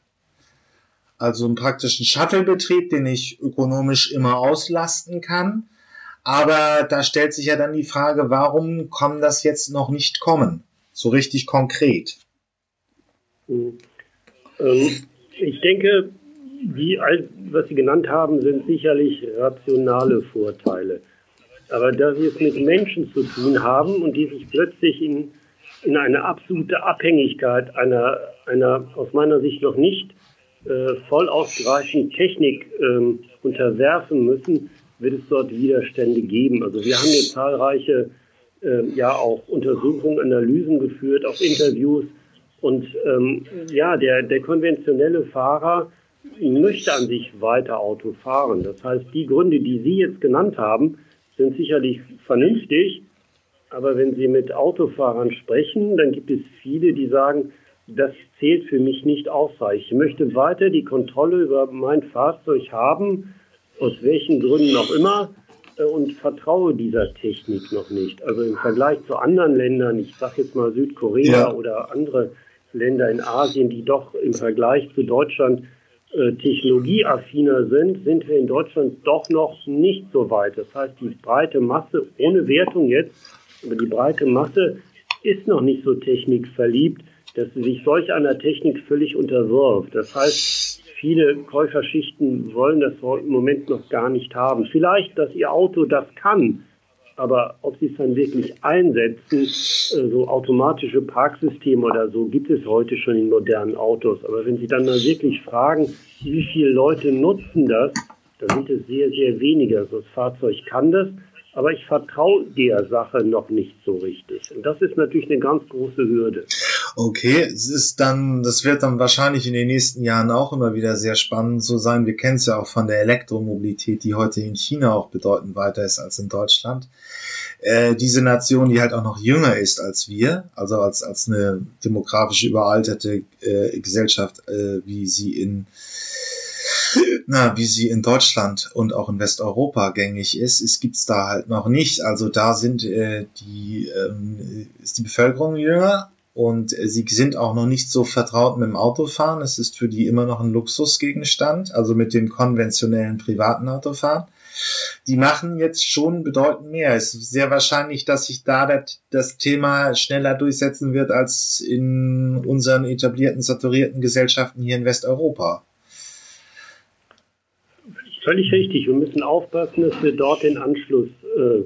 Also 1.17 1.47
einen 1.47 1.55
praktischen 1.55 2.05
Shuttlebetrieb, 2.05 2.91
den 2.91 3.07
ich 3.07 3.41
ökonomisch 3.41 4.13
immer 4.13 4.37
auslasten 4.37 5.21
kann. 5.21 5.69
Aber 6.25 6.83
da 6.83 7.05
stellt 7.05 7.33
sich 7.33 7.47
ja 7.47 7.57
dann 7.57 7.73
die 7.73 7.85
Frage, 7.85 8.31
warum 8.31 8.91
kann 8.91 9.21
das 9.21 9.45
jetzt 9.45 9.71
noch 9.71 9.89
nicht 9.89 10.19
kommen? 10.19 10.65
So 10.93 11.11
richtig 11.11 11.47
konkret. 11.47 12.17
Hm. 13.47 13.79
Ähm, 14.59 15.07
ich 15.39 15.61
denke, 15.61 16.11
die, 16.63 16.99
was 17.53 17.69
Sie 17.69 17.77
genannt 17.77 18.09
haben, 18.09 18.43
sind 18.43 18.67
sicherlich 18.67 19.23
rationale 19.39 20.23
Vorteile. 20.23 21.01
Aber 21.71 21.93
da 21.93 22.17
wir 22.17 22.29
es 22.29 22.41
mit 22.41 22.57
Menschen 22.65 23.13
zu 23.13 23.23
tun 23.25 23.63
haben 23.63 24.03
und 24.03 24.17
die 24.17 24.27
sich 24.27 24.49
plötzlich 24.51 25.03
in, 25.03 25.33
in 25.83 25.97
eine 25.97 26.25
absolute 26.25 26.83
Abhängigkeit 26.83 27.75
einer, 27.77 28.19
einer 28.47 28.89
aus 28.95 29.13
meiner 29.13 29.41
Sicht 29.41 29.63
noch 29.63 29.77
nicht 29.77 30.11
äh, 30.65 30.95
voll 31.09 31.29
ausgereichten 31.29 32.11
Technik 32.11 32.67
äh, 32.79 33.17
unterwerfen 33.43 34.25
müssen, 34.25 34.71
wird 34.99 35.15
es 35.15 35.29
dort 35.29 35.51
Widerstände 35.51 36.23
geben. 36.23 36.63
Also 36.63 36.85
wir 36.85 36.97
haben 36.97 37.09
hier 37.09 37.23
zahlreiche 37.23 38.11
äh, 38.63 38.85
ja 38.95 39.13
auch 39.13 39.47
Untersuchungen, 39.49 40.21
Analysen 40.21 40.79
geführt, 40.79 41.27
auch 41.27 41.41
Interviews. 41.41 42.05
Und 42.61 42.87
ähm, 43.05 43.45
ja, 43.71 43.97
der, 43.97 44.23
der 44.23 44.41
konventionelle 44.41 45.25
Fahrer 45.27 45.91
möchte 46.41 46.93
an 46.93 47.07
sich 47.07 47.33
weiter 47.41 47.79
Auto 47.79 48.15
fahren. 48.23 48.63
Das 48.63 48.83
heißt, 48.83 49.05
die 49.13 49.27
Gründe, 49.27 49.61
die 49.61 49.81
Sie 49.81 49.99
jetzt 49.99 50.21
genannt 50.21 50.59
haben, 50.59 50.99
sind 51.37 51.57
sicherlich 51.57 52.01
vernünftig, 52.27 53.03
aber 53.71 53.97
wenn 53.97 54.15
Sie 54.15 54.29
mit 54.29 54.53
Autofahrern 54.53 55.33
sprechen, 55.33 55.97
dann 55.97 56.13
gibt 56.13 56.31
es 56.31 56.41
viele, 56.63 56.93
die 56.93 57.09
sagen, 57.09 57.53
das 57.87 58.13
zählt 58.39 58.69
für 58.69 58.81
mich 58.81 59.05
nicht 59.05 59.29
ausreichend. 59.29 59.87
Ich 59.87 59.93
möchte 59.93 60.35
weiter 60.35 60.71
die 60.71 60.85
Kontrolle 60.85 61.43
über 61.43 61.67
mein 61.67 62.03
Fahrzeug 62.03 62.73
haben, 62.73 63.35
aus 63.79 63.93
welchen 64.03 64.41
Gründen 64.41 64.77
auch 64.77 64.91
immer, 64.91 65.35
äh, 65.77 65.85
und 65.85 66.13
vertraue 66.13 66.75
dieser 66.75 67.13
Technik 67.15 67.71
noch 67.73 67.91
nicht. 67.91 68.23
Also 68.25 68.43
im 68.43 68.57
Vergleich 68.57 68.99
zu 69.07 69.17
anderen 69.17 69.57
Ländern, 69.57 69.99
ich 69.99 70.15
sage 70.17 70.43
jetzt 70.43 70.55
mal 70.55 70.73
Südkorea 70.73 71.33
ja. 71.33 71.53
oder 71.53 71.93
andere 71.93 72.31
Länder 72.73 73.11
in 73.11 73.21
Asien, 73.21 73.71
die 73.71 73.85
doch 73.85 74.15
im 74.15 74.35
Vergleich 74.35 74.89
zu 74.95 75.03
Deutschland 75.03 75.63
äh, 76.13 76.33
technologieaffiner 76.33 77.67
sind, 77.67 78.05
sind 78.05 78.29
wir 78.29 78.39
in 78.39 78.47
Deutschland 78.47 78.99
doch 79.05 79.29
noch 79.29 79.67
nicht 79.67 80.07
so 80.13 80.31
weit. 80.31 80.57
Das 80.57 80.75
heißt, 80.75 80.95
die 81.01 81.17
breite 81.21 81.61
Masse, 81.61 82.07
ohne 82.19 82.47
Wertung 82.47 82.89
jetzt, 82.89 83.15
aber 83.65 83.77
die 83.77 83.87
breite 83.87 84.27
Masse 84.27 84.79
ist 85.23 85.47
noch 85.47 85.61
nicht 85.61 85.85
so 85.85 85.95
technikverliebt, 85.95 87.03
dass 87.35 87.53
sie 87.55 87.63
sich 87.63 87.83
solch 87.85 88.13
einer 88.13 88.39
Technik 88.39 88.81
völlig 88.87 89.17
unterwirft. 89.17 89.95
Das 89.95 90.15
heißt, 90.15 90.83
viele 91.01 91.37
Käuferschichten 91.39 92.55
wollen 92.55 92.81
das 92.81 92.95
im 93.03 93.29
Moment 93.29 93.69
noch 93.69 93.89
gar 93.89 94.09
nicht 94.09 94.35
haben. 94.35 94.67
Vielleicht, 94.67 95.19
dass 95.19 95.35
ihr 95.35 95.51
Auto 95.51 95.85
das 95.85 96.07
kann, 96.15 96.65
aber 97.17 97.57
ob 97.63 97.79
sie 97.79 97.87
es 97.87 97.97
dann 97.97 98.15
wirklich 98.15 98.53
einsetzen, 98.63 99.43
äh, 99.43 100.11
so 100.11 100.29
automatische 100.29 101.01
Parksysteme 101.03 101.87
oder 101.87 102.09
so, 102.11 102.27
gibt 102.27 102.51
es 102.51 102.65
heute 102.67 102.97
schon 102.97 103.17
in 103.17 103.31
modernen 103.31 103.77
Autos. 103.77 104.25
Aber 104.25 104.45
wenn 104.45 104.59
Sie 104.59 104.67
dann 104.67 104.85
mal 104.85 105.03
wirklich 105.03 105.41
fragen, 105.43 105.89
wie 106.23 106.47
viele 106.53 106.71
Leute 106.71 107.11
nutzen 107.13 107.67
das, 107.67 107.93
dann 108.39 108.51
sind 108.51 108.71
es 108.71 108.87
sehr, 108.87 109.09
sehr 109.11 109.41
wenige. 109.41 109.79
Also 109.79 110.01
das 110.01 110.09
Fahrzeug 110.15 110.57
kann 110.67 110.93
das, 110.93 111.09
aber 111.57 111.73
ich 111.73 111.87
vertraue 111.87 112.45
der 112.55 112.87
Sache 112.87 113.25
noch 113.25 113.49
nicht 113.49 113.75
so 113.87 113.97
richtig. 113.97 114.55
Und 114.55 114.63
das 114.63 114.81
ist 114.83 114.99
natürlich 114.99 115.31
eine 115.31 115.39
ganz 115.39 115.67
große 115.71 116.07
Hürde. 116.07 116.45
Okay, 116.97 117.41
es 117.41 117.71
ist 117.71 117.99
dann, 117.99 118.43
das 118.43 118.63
wird 118.67 118.83
dann 118.83 118.99
wahrscheinlich 118.99 119.47
in 119.47 119.55
den 119.55 119.67
nächsten 119.67 120.05
Jahren 120.05 120.31
auch 120.31 120.53
immer 120.53 120.75
wieder 120.75 120.97
sehr 120.97 121.15
spannend 121.15 121.65
so 121.65 121.79
sein. 121.79 122.05
Wir 122.05 122.15
kennen 122.15 122.37
es 122.37 122.45
ja 122.45 122.59
auch 122.59 122.67
von 122.67 122.87
der 122.87 123.01
Elektromobilität, 123.01 124.05
die 124.05 124.15
heute 124.15 124.43
in 124.43 124.55
China 124.55 124.93
auch 124.93 125.09
bedeutend 125.09 125.57
weiter 125.57 125.83
ist 125.83 125.99
als 125.99 126.19
in 126.19 126.29
Deutschland. 126.29 126.91
Äh, 127.61 127.95
diese 127.95 128.21
Nation, 128.21 128.69
die 128.69 128.83
halt 128.83 128.93
auch 128.93 129.03
noch 129.03 129.19
jünger 129.19 129.57
ist 129.57 129.81
als 129.81 130.11
wir, 130.11 130.51
also 130.55 130.79
als, 130.83 131.03
als 131.03 131.27
eine 131.27 131.67
demografisch 131.83 132.45
überalterte 132.45 133.23
äh, 133.41 133.81
Gesellschaft, 133.81 134.47
äh, 134.47 134.85
wie 134.85 135.07
sie 135.07 135.41
in 135.41 135.67
na, 137.27 137.57
wie 137.57 137.67
sie 137.67 137.89
in 137.89 138.03
Deutschland 138.03 138.71
und 138.75 138.95
auch 138.95 139.09
in 139.09 139.19
Westeuropa 139.19 139.91
gängig 139.91 140.39
ist, 140.39 140.61
es 140.61 140.81
gibt's 140.81 141.07
da 141.07 141.29
halt 141.29 141.49
noch 141.49 141.69
nicht. 141.69 142.03
Also 142.03 142.29
da 142.29 142.55
sind 142.55 142.85
äh, 142.85 143.27
die 143.41 143.89
ähm, 143.89 144.69
ist 144.83 144.99
die 144.99 145.03
Bevölkerung 145.03 145.57
jünger 145.57 146.11
und 146.35 146.79
äh, 146.79 146.89
sie 146.89 147.05
sind 147.09 147.37
auch 147.37 147.55
noch 147.55 147.67
nicht 147.67 147.91
so 147.91 148.05
vertraut 148.05 148.59
mit 148.59 148.69
dem 148.69 148.77
Autofahren. 148.77 149.43
Es 149.43 149.59
ist 149.59 149.79
für 149.79 149.89
die 149.89 150.07
immer 150.07 150.27
noch 150.27 150.41
ein 150.41 150.53
Luxusgegenstand, 150.53 151.75
also 151.75 151.95
mit 151.95 152.15
dem 152.15 152.29
konventionellen 152.29 153.19
privaten 153.19 153.69
Autofahren. 153.69 154.27
Die 155.07 155.17
machen 155.17 155.59
jetzt 155.59 155.87
schon 155.87 156.23
bedeutend 156.23 156.71
mehr. 156.71 156.95
Es 156.95 157.15
ist 157.15 157.31
sehr 157.31 157.51
wahrscheinlich, 157.51 158.05
dass 158.05 158.27
sich 158.27 158.45
da 158.45 158.67
das, 158.67 159.01
das 159.11 159.37
Thema 159.37 159.95
schneller 159.95 160.35
durchsetzen 160.35 160.95
wird 160.95 161.11
als 161.11 161.61
in 161.61 162.43
unseren 162.47 162.85
etablierten, 162.85 163.43
saturierten 163.43 164.01
Gesellschaften 164.01 164.63
hier 164.63 164.77
in 164.77 164.85
Westeuropa. 164.85 165.66
Völlig 168.27 168.51
richtig. 168.51 168.89
Wir 168.89 168.95
müssen 168.95 169.23
aufpassen, 169.23 169.83
dass 169.83 170.03
wir 170.03 170.11
dort 170.11 170.43
den 170.43 170.59
Anschluss 170.59 171.09
äh, 171.37 171.63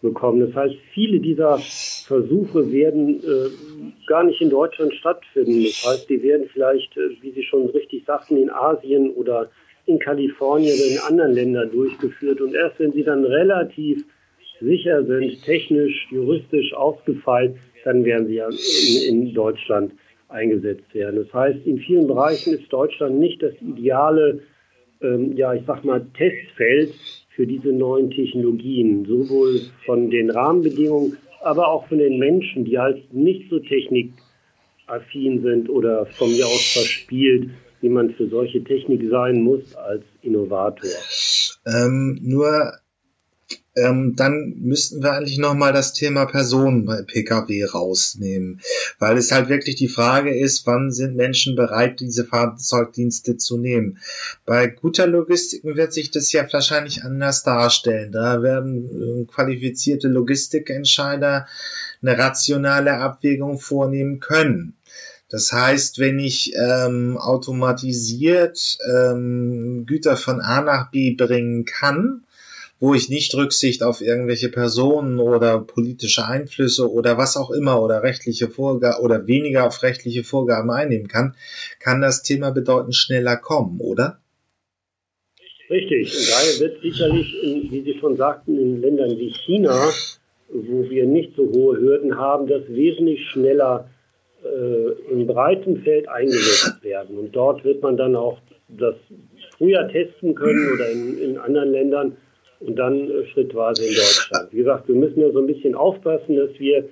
bekommen. 0.00 0.46
Das 0.46 0.54
heißt, 0.54 0.76
viele 0.92 1.18
dieser 1.18 1.58
Versuche 2.06 2.70
werden 2.70 3.18
äh, 3.18 4.06
gar 4.06 4.22
nicht 4.22 4.40
in 4.40 4.48
Deutschland 4.48 4.94
stattfinden. 4.94 5.64
Das 5.64 5.84
heißt, 5.84 6.08
die 6.08 6.22
werden 6.22 6.46
vielleicht, 6.52 6.96
äh, 6.96 7.20
wie 7.20 7.32
Sie 7.32 7.42
schon 7.42 7.66
richtig 7.70 8.04
sagten, 8.04 8.36
in 8.36 8.48
Asien 8.48 9.10
oder 9.10 9.50
in 9.86 9.98
Kalifornien 9.98 10.72
oder 10.76 10.92
in 10.92 10.98
anderen 10.98 11.32
Ländern 11.32 11.72
durchgeführt. 11.72 12.40
Und 12.40 12.54
erst 12.54 12.78
wenn 12.78 12.92
sie 12.92 13.02
dann 13.02 13.24
relativ 13.24 14.04
sicher 14.60 15.04
sind, 15.04 15.42
technisch, 15.42 16.06
juristisch 16.12 16.72
ausgefeilt, 16.74 17.56
dann 17.82 18.04
werden 18.04 18.28
sie 18.28 18.36
ja 18.36 18.48
in, 18.48 19.26
in 19.26 19.34
Deutschland 19.34 19.92
eingesetzt 20.28 20.94
werden. 20.94 21.24
Das 21.24 21.34
heißt, 21.34 21.66
in 21.66 21.78
vielen 21.78 22.06
Bereichen 22.06 22.54
ist 22.54 22.72
Deutschland 22.72 23.18
nicht 23.18 23.42
das 23.42 23.54
ideale, 23.60 24.42
ähm, 25.04 25.36
ja, 25.36 25.54
ich 25.54 25.62
sag 25.66 25.84
mal, 25.84 26.04
Testfeld 26.16 26.94
für 27.36 27.46
diese 27.46 27.68
neuen 27.68 28.10
Technologien, 28.10 29.04
sowohl 29.04 29.60
von 29.84 30.10
den 30.10 30.30
Rahmenbedingungen, 30.30 31.16
aber 31.42 31.68
auch 31.68 31.86
von 31.88 31.98
den 31.98 32.18
Menschen, 32.18 32.64
die 32.64 32.78
halt 32.78 33.12
nicht 33.12 33.50
so 33.50 33.58
technikaffin 33.58 35.42
sind 35.42 35.68
oder 35.68 36.06
von 36.06 36.30
mir 36.30 36.46
aus 36.46 36.72
verspielt, 36.72 37.50
wie 37.80 37.88
man 37.88 38.10
für 38.14 38.28
solche 38.28 38.64
Technik 38.64 39.08
sein 39.10 39.42
muss 39.42 39.74
als 39.74 40.04
Innovator. 40.22 40.88
Ähm, 41.66 42.18
nur 42.22 42.72
ähm, 43.76 44.14
dann 44.16 44.54
müssten 44.58 45.02
wir 45.02 45.12
eigentlich 45.12 45.38
nochmal 45.38 45.72
das 45.72 45.92
Thema 45.92 46.26
Personen 46.26 46.84
bei 46.84 47.02
Pkw 47.02 47.64
rausnehmen, 47.64 48.60
weil 48.98 49.16
es 49.16 49.32
halt 49.32 49.48
wirklich 49.48 49.74
die 49.76 49.88
Frage 49.88 50.36
ist, 50.36 50.66
wann 50.66 50.92
sind 50.92 51.16
Menschen 51.16 51.56
bereit, 51.56 52.00
diese 52.00 52.24
Fahrzeugdienste 52.24 53.36
zu 53.36 53.58
nehmen. 53.58 53.98
Bei 54.44 54.68
guter 54.68 55.06
Logistik 55.06 55.64
wird 55.64 55.92
sich 55.92 56.10
das 56.10 56.30
ja 56.32 56.46
wahrscheinlich 56.52 57.02
anders 57.02 57.42
darstellen. 57.42 58.12
Da 58.12 58.42
werden 58.42 59.22
äh, 59.22 59.24
qualifizierte 59.24 60.08
Logistikentscheider 60.08 61.46
eine 62.02 62.18
rationale 62.18 62.98
Abwägung 62.98 63.58
vornehmen 63.58 64.20
können. 64.20 64.74
Das 65.30 65.52
heißt, 65.52 65.98
wenn 65.98 66.20
ich 66.20 66.54
ähm, 66.54 67.16
automatisiert 67.16 68.78
ähm, 68.88 69.84
Güter 69.86 70.16
von 70.16 70.40
A 70.40 70.60
nach 70.60 70.92
B 70.92 71.14
bringen 71.14 71.64
kann, 71.64 72.24
wo 72.80 72.94
ich 72.94 73.08
nicht 73.08 73.34
Rücksicht 73.34 73.82
auf 73.82 74.00
irgendwelche 74.00 74.48
Personen 74.48 75.18
oder 75.18 75.60
politische 75.60 76.26
Einflüsse 76.26 76.90
oder 76.90 77.16
was 77.16 77.36
auch 77.36 77.50
immer 77.50 77.80
oder 77.82 78.02
rechtliche 78.02 78.48
Vorgaben 78.48 79.02
oder 79.02 79.26
weniger 79.26 79.66
auf 79.66 79.82
rechtliche 79.82 80.24
Vorgaben 80.24 80.70
einnehmen 80.70 81.08
kann, 81.08 81.34
kann 81.80 82.00
das 82.00 82.22
Thema 82.22 82.50
bedeutend 82.50 82.94
schneller 82.94 83.36
kommen, 83.36 83.80
oder? 83.80 84.20
Richtig. 85.70 86.14
Und 86.14 86.30
daher 86.30 86.60
wird 86.60 86.82
sicherlich, 86.82 87.42
in, 87.42 87.70
wie 87.70 87.82
Sie 87.82 87.98
schon 87.98 88.16
sagten, 88.16 88.58
in 88.58 88.80
Ländern 88.80 89.18
wie 89.18 89.32
China, 89.46 89.88
wo 90.50 90.88
wir 90.88 91.06
nicht 91.06 91.34
so 91.36 91.50
hohe 91.50 91.78
Hürden 91.78 92.18
haben, 92.18 92.46
das 92.46 92.62
wesentlich 92.68 93.28
schneller 93.30 93.88
äh, 94.44 95.12
im 95.12 95.26
breiten 95.26 95.82
Feld 95.82 96.08
eingesetzt 96.08 96.82
werden. 96.82 97.18
Und 97.18 97.34
dort 97.34 97.64
wird 97.64 97.82
man 97.82 97.96
dann 97.96 98.14
auch 98.14 98.38
das 98.68 98.94
früher 99.56 99.88
testen 99.88 100.34
können 100.34 100.72
oder 100.74 100.90
in, 100.90 101.18
in 101.18 101.38
anderen 101.38 101.70
Ländern 101.70 102.16
und 102.64 102.76
dann 102.76 103.10
äh, 103.10 103.26
schrittweise 103.26 103.84
in 103.84 103.94
Deutschland. 103.94 104.52
Wie 104.52 104.58
gesagt, 104.58 104.88
wir 104.88 104.94
müssen 104.94 105.20
ja 105.20 105.30
so 105.30 105.38
ein 105.38 105.46
bisschen 105.46 105.74
aufpassen, 105.74 106.36
dass 106.36 106.50
wir 106.58 106.88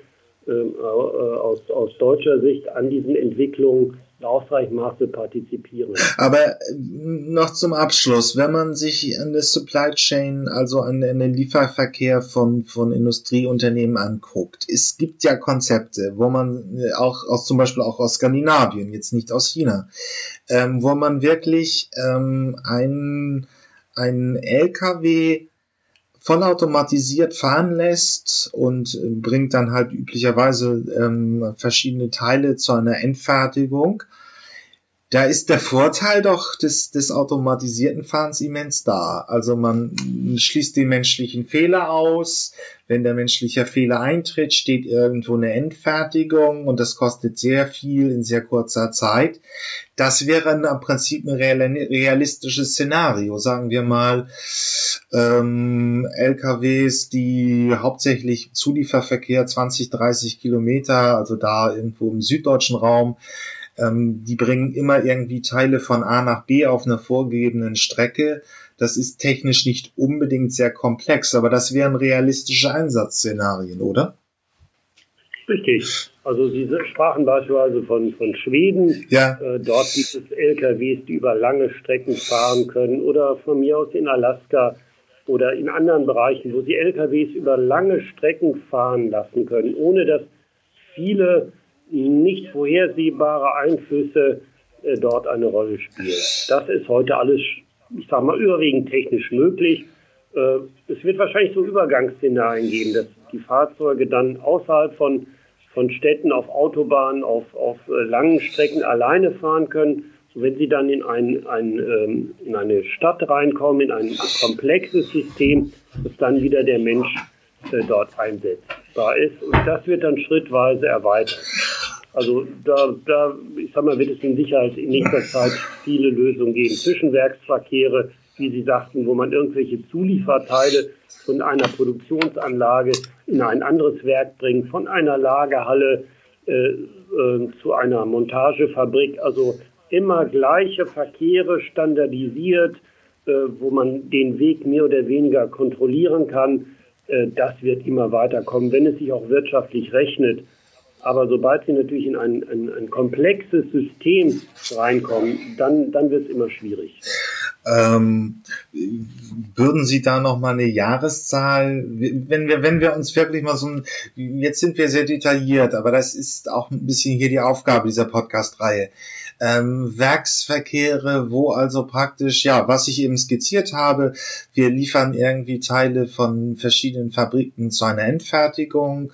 ähm, 0.49 0.75
äh, 0.77 0.83
aus, 0.83 1.61
aus 1.71 1.91
deutscher 1.99 2.41
Sicht 2.41 2.69
an 2.69 2.91
diesen 2.91 3.15
Entwicklungen 3.15 3.99
in 4.19 4.25
ausreichendem 4.25 4.85
Maße 4.85 5.07
partizipieren. 5.07 5.95
Aber 6.17 6.39
äh, 6.39 6.75
noch 6.77 7.53
zum 7.53 7.73
Abschluss, 7.73 8.37
wenn 8.37 8.51
man 8.51 8.75
sich 8.75 9.21
an 9.21 9.33
der 9.33 9.43
Supply 9.43 9.91
Chain, 9.95 10.49
also 10.49 10.81
an, 10.81 11.01
den 11.01 11.35
Lieferverkehr 11.35 12.23
von, 12.23 12.65
von 12.65 12.93
Industrieunternehmen 12.93 13.97
anguckt, 13.97 14.67
es 14.69 14.97
gibt 14.97 15.23
ja 15.23 15.37
Konzepte, 15.37 16.15
wo 16.17 16.29
man 16.29 16.77
äh, 16.77 16.93
auch 16.95 17.25
aus 17.29 17.47
zum 17.47 17.57
Beispiel 17.57 17.83
auch 17.83 18.01
aus 18.01 18.15
Skandinavien, 18.15 18.93
jetzt 18.93 19.13
nicht 19.13 19.31
aus 19.31 19.49
China, 19.49 19.89
ähm, 20.49 20.83
wo 20.83 20.95
man 20.97 21.23
wirklich 21.23 21.91
ähm, 21.97 22.57
einen, 22.65 23.47
einen 23.95 24.37
LKW 24.37 25.49
vollautomatisiert 26.23 27.35
fahren 27.35 27.75
lässt 27.75 28.51
und 28.53 28.95
äh, 28.95 29.09
bringt 29.09 29.55
dann 29.55 29.73
halt 29.73 29.93
üblicherweise 29.93 30.85
ähm, 30.97 31.55
verschiedene 31.57 32.11
Teile 32.11 32.57
zu 32.57 32.73
einer 32.73 32.99
Endfertigung 33.01 34.05
da 35.13 35.25
ist 35.25 35.51
der 35.51 35.59
Vorteil 35.59 36.23
doch 36.23 36.57
des, 36.57 36.91
des 36.91 37.11
automatisierten 37.11 38.03
Fahrens 38.03 38.41
immens 38.41 38.83
da. 38.83 39.23
Also 39.29 39.57
man 39.57 39.95
schließt 40.39 40.75
den 40.75 40.89
menschlichen 40.89 41.45
Fehler 41.45 41.91
aus. 41.91 42.55
Wenn 42.89 43.05
der 43.05 43.13
menschliche 43.13 43.67
Fehler 43.67 44.01
eintritt, 44.01 44.55
steht 44.55 44.87
irgendwo 44.87 45.37
eine 45.37 45.53
Endfertigung 45.53 46.67
und 46.67 46.81
das 46.81 46.97
kostet 46.97 47.39
sehr 47.39 47.67
viel 47.67 48.11
in 48.11 48.25
sehr 48.25 48.41
kurzer 48.41 48.91
Zeit. 48.91 49.41
Das 49.97 50.27
wäre 50.27 50.51
im 50.53 50.81
Prinzip 50.81 51.29
ein 51.29 51.37
realistisches 51.37 52.73
Szenario. 52.73 53.37
Sagen 53.37 53.69
wir 53.69 53.83
mal, 53.83 54.29
ähm, 55.13 56.09
LKWs, 56.17 57.11
die 57.11 57.71
hauptsächlich 57.75 58.55
Zulieferverkehr 58.55 59.45
20, 59.45 59.91
30 59.91 60.41
Kilometer, 60.41 61.19
also 61.19 61.37
da 61.37 61.75
irgendwo 61.75 62.11
im 62.11 62.23
süddeutschen 62.23 62.77
Raum, 62.77 63.17
ähm, 63.79 64.25
die 64.25 64.37
bringen 64.37 64.73
immer 64.75 65.05
irgendwie 65.05 65.41
Teile 65.41 65.81
von 65.81 66.03
A 66.03 66.23
nach 66.23 66.45
B 66.47 66.67
auf 66.67 66.87
einer 66.87 66.99
vorgegebenen 66.99 67.77
Strecke. 67.77 68.43
Das 68.79 68.97
ist 68.97 69.19
technisch 69.19 69.67
nicht 69.67 69.93
unbedingt 69.97 70.53
sehr 70.53 70.71
komplex, 70.71 71.35
aber 71.35 71.51
das 71.51 71.73
wären 71.73 71.97
realistische 71.97 72.73
Einsatzszenarien, 72.73 73.81
oder? 73.81 74.17
Richtig. 75.49 76.11
Also 76.25 76.49
Sie 76.49 76.69
sprachen 76.91 77.25
beispielsweise 77.25 77.83
von, 77.83 78.13
von 78.15 78.35
Schweden. 78.37 79.07
Ja. 79.09 79.39
Äh, 79.41 79.59
dort 79.59 79.93
gibt 79.95 80.15
es 80.15 80.31
LKWs, 80.31 81.05
die 81.07 81.15
über 81.15 81.35
lange 81.35 81.71
Strecken 81.81 82.15
fahren 82.15 82.69
können 82.69 83.03
oder 83.03 83.37
von 83.39 83.61
mir 83.61 83.79
aus 83.79 83.93
in 83.93 84.07
Alaska 84.07 84.77
oder 85.27 85.53
in 85.53 85.69
anderen 85.69 86.07
Bereichen, 86.07 86.53
wo 86.53 86.63
Sie 86.63 86.75
LKWs 86.75 87.35
über 87.35 87.57
lange 87.57 88.03
Strecken 88.03 88.63
fahren 88.71 89.11
lassen 89.11 89.47
können, 89.47 89.75
ohne 89.75 90.05
dass 90.07 90.23
viele 90.95 91.53
nicht 91.93 92.49
vorhersehbare 92.51 93.55
Einflüsse 93.57 94.41
äh, 94.83 94.99
dort 94.99 95.27
eine 95.27 95.47
Rolle 95.47 95.79
spielen. 95.79 96.09
Das 96.49 96.69
ist 96.69 96.89
heute 96.89 97.17
alles, 97.17 97.41
ich 97.97 98.07
sage 98.09 98.25
mal, 98.25 98.41
überwiegend 98.41 98.91
technisch 98.91 99.31
möglich. 99.31 99.85
Äh, 100.35 100.59
es 100.89 101.03
wird 101.05 101.19
wahrscheinlich 101.19 101.55
so 101.55 101.65
Übergangsszenarien 101.65 102.71
geben, 102.71 102.95
dass 102.95 103.07
die 103.33 103.39
Fahrzeuge 103.39 104.07
dann 104.07 104.39
außerhalb 104.41 104.95
von, 104.97 105.27
von 105.75 105.91
Städten 105.91 106.33
auf 106.33 106.49
Autobahnen, 106.49 107.23
auf, 107.23 107.55
auf 107.55 107.79
äh, 107.89 108.05
langen 108.05 108.41
Strecken 108.41 108.83
alleine 108.83 109.33
fahren 109.33 109.69
können. 109.69 110.05
Wenn 110.35 110.57
sie 110.57 110.67
dann 110.67 110.89
in, 110.89 111.03
ein, 111.03 111.47
ein, 111.47 111.79
ähm, 111.79 112.35
in 112.43 112.57
eine 112.57 112.85
Stadt 112.85 113.29
reinkommen, 113.29 113.83
in 113.83 113.93
ein 113.93 114.17
komplexes 114.41 115.11
System, 115.11 115.73
dass 116.03 116.17
dann 116.17 116.41
wieder 116.41 116.65
der 116.65 116.79
Mensch 116.79 117.15
äh, 117.71 117.83
dort 117.87 118.19
einsetzbar 118.19 119.17
ist. 119.19 119.43
Und 119.43 119.57
das 119.67 119.87
wird 119.87 120.03
dann 120.03 120.19
schrittweise 120.19 120.87
erweitert. 120.87 121.39
Also 122.15 122.47
da, 122.65 122.95
da, 123.07 123.35
ich 123.57 123.73
sag 123.75 123.85
mal, 123.85 123.99
wird 123.99 124.11
es 124.11 124.23
in 124.23 124.37
Sicherheit 124.37 124.77
in 124.77 124.91
nächster 124.91 125.21
Zeit 125.23 125.53
viele 125.85 126.11
Lösungen 126.11 126.55
geben. 126.55 126.75
Zwischenwerksverkehre, 126.75 128.11
wie 128.37 128.51
Sie 128.51 128.63
sagten, 128.63 129.07
wo 129.07 129.15
man 129.15 129.33
irgendwelche 129.33 129.87
Zulieferteile 129.89 130.91
von 131.25 131.41
einer 131.41 131.69
Produktionsanlage 131.69 132.93
in 133.27 133.41
ein 133.41 133.63
anderes 133.63 134.05
Werk 134.05 134.39
bringt, 134.39 134.69
von 134.69 134.89
einer 134.89 135.17
Lagerhalle 135.17 136.05
äh, 136.47 136.53
äh, 136.53 137.49
zu 137.63 137.73
einer 137.73 138.05
Montagefabrik. 138.05 139.19
Also 139.23 139.55
immer 139.91 140.25
gleiche 140.25 140.87
Verkehre 140.87 141.61
standardisiert, 141.61 142.77
äh, 143.27 143.33
wo 143.61 143.71
man 143.71 144.11
den 144.11 144.39
Weg 144.39 144.67
mehr 144.67 144.85
oder 144.85 145.07
weniger 145.07 145.47
kontrollieren 145.47 146.27
kann. 146.27 146.67
Äh, 147.07 147.29
das 147.29 147.63
wird 147.63 147.87
immer 147.87 148.11
weiterkommen, 148.11 148.73
wenn 148.73 148.87
es 148.87 148.99
sich 148.99 149.13
auch 149.13 149.29
wirtschaftlich 149.29 149.93
rechnet. 149.93 150.45
Aber 151.03 151.27
sobald 151.27 151.67
sie 151.67 151.73
natürlich 151.73 152.07
in 152.07 152.17
ein, 152.17 152.45
ein, 152.49 152.73
ein 152.73 152.89
komplexes 152.89 153.65
System 153.73 154.41
reinkommen, 154.71 155.57
dann, 155.59 155.91
dann 155.91 156.11
wird 156.11 156.27
es 156.27 156.31
immer 156.31 156.49
schwierig. 156.49 157.01
Ähm, 157.65 158.43
würden 159.55 159.85
Sie 159.85 160.03
da 160.03 160.21
noch 160.21 160.39
mal 160.39 160.55
eine 160.55 160.67
Jahreszahl, 160.67 161.85
wenn 161.87 162.49
wir, 162.49 162.63
wenn 162.63 162.81
wir 162.81 162.97
uns 162.97 163.15
wirklich 163.15 163.43
mal 163.43 163.57
so 163.57 163.69
ein, 163.69 163.85
jetzt 164.17 164.59
sind 164.59 164.79
wir 164.79 164.89
sehr 164.89 165.05
detailliert, 165.05 165.75
aber 165.75 165.93
das 165.93 166.15
ist 166.15 166.51
auch 166.51 166.71
ein 166.71 166.87
bisschen 166.87 167.19
hier 167.19 167.29
die 167.29 167.41
Aufgabe 167.41 167.89
dieser 167.89 168.05
Podcast-Reihe. 168.05 168.91
Ähm, 169.41 169.97
Werksverkehre, 169.97 171.31
wo 171.31 171.51
also 171.51 171.87
praktisch, 171.87 172.45
ja, 172.45 172.67
was 172.69 172.89
ich 172.89 173.01
eben 173.01 173.17
skizziert 173.17 173.73
habe, 173.73 174.13
wir 174.55 174.71
liefern 174.71 175.15
irgendwie 175.15 175.61
Teile 175.61 176.07
von 176.07 176.57
verschiedenen 176.57 177.13
Fabriken 177.13 177.71
zu 177.71 177.85
einer 177.85 178.03
Endfertigung, 178.03 179.13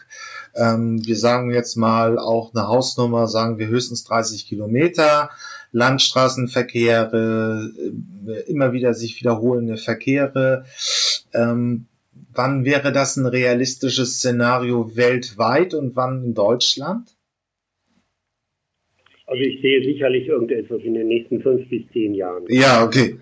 ähm, 0.58 1.06
wir 1.06 1.16
sagen 1.16 1.50
jetzt 1.50 1.76
mal 1.76 2.18
auch 2.18 2.54
eine 2.54 2.66
Hausnummer, 2.66 3.26
sagen 3.26 3.58
wir 3.58 3.68
höchstens 3.68 4.04
30 4.04 4.46
Kilometer. 4.46 5.30
Landstraßenverkehre, 5.72 7.72
äh, 8.26 8.50
immer 8.50 8.72
wieder 8.72 8.94
sich 8.94 9.20
wiederholende 9.20 9.76
Verkehre. 9.76 10.64
Ähm, 11.34 11.86
wann 12.32 12.64
wäre 12.64 12.92
das 12.92 13.16
ein 13.16 13.26
realistisches 13.26 14.14
Szenario 14.14 14.96
weltweit 14.96 15.74
und 15.74 15.96
wann 15.96 16.24
in 16.24 16.34
Deutschland? 16.34 17.14
Also 19.26 19.42
ich 19.42 19.60
sehe 19.60 19.84
sicherlich 19.84 20.26
irgendetwas 20.26 20.80
in 20.82 20.94
den 20.94 21.08
nächsten 21.08 21.42
fünf 21.42 21.68
bis 21.68 21.82
zehn 21.92 22.14
Jahren. 22.14 22.44
Ja, 22.48 22.82
okay. 22.82 23.18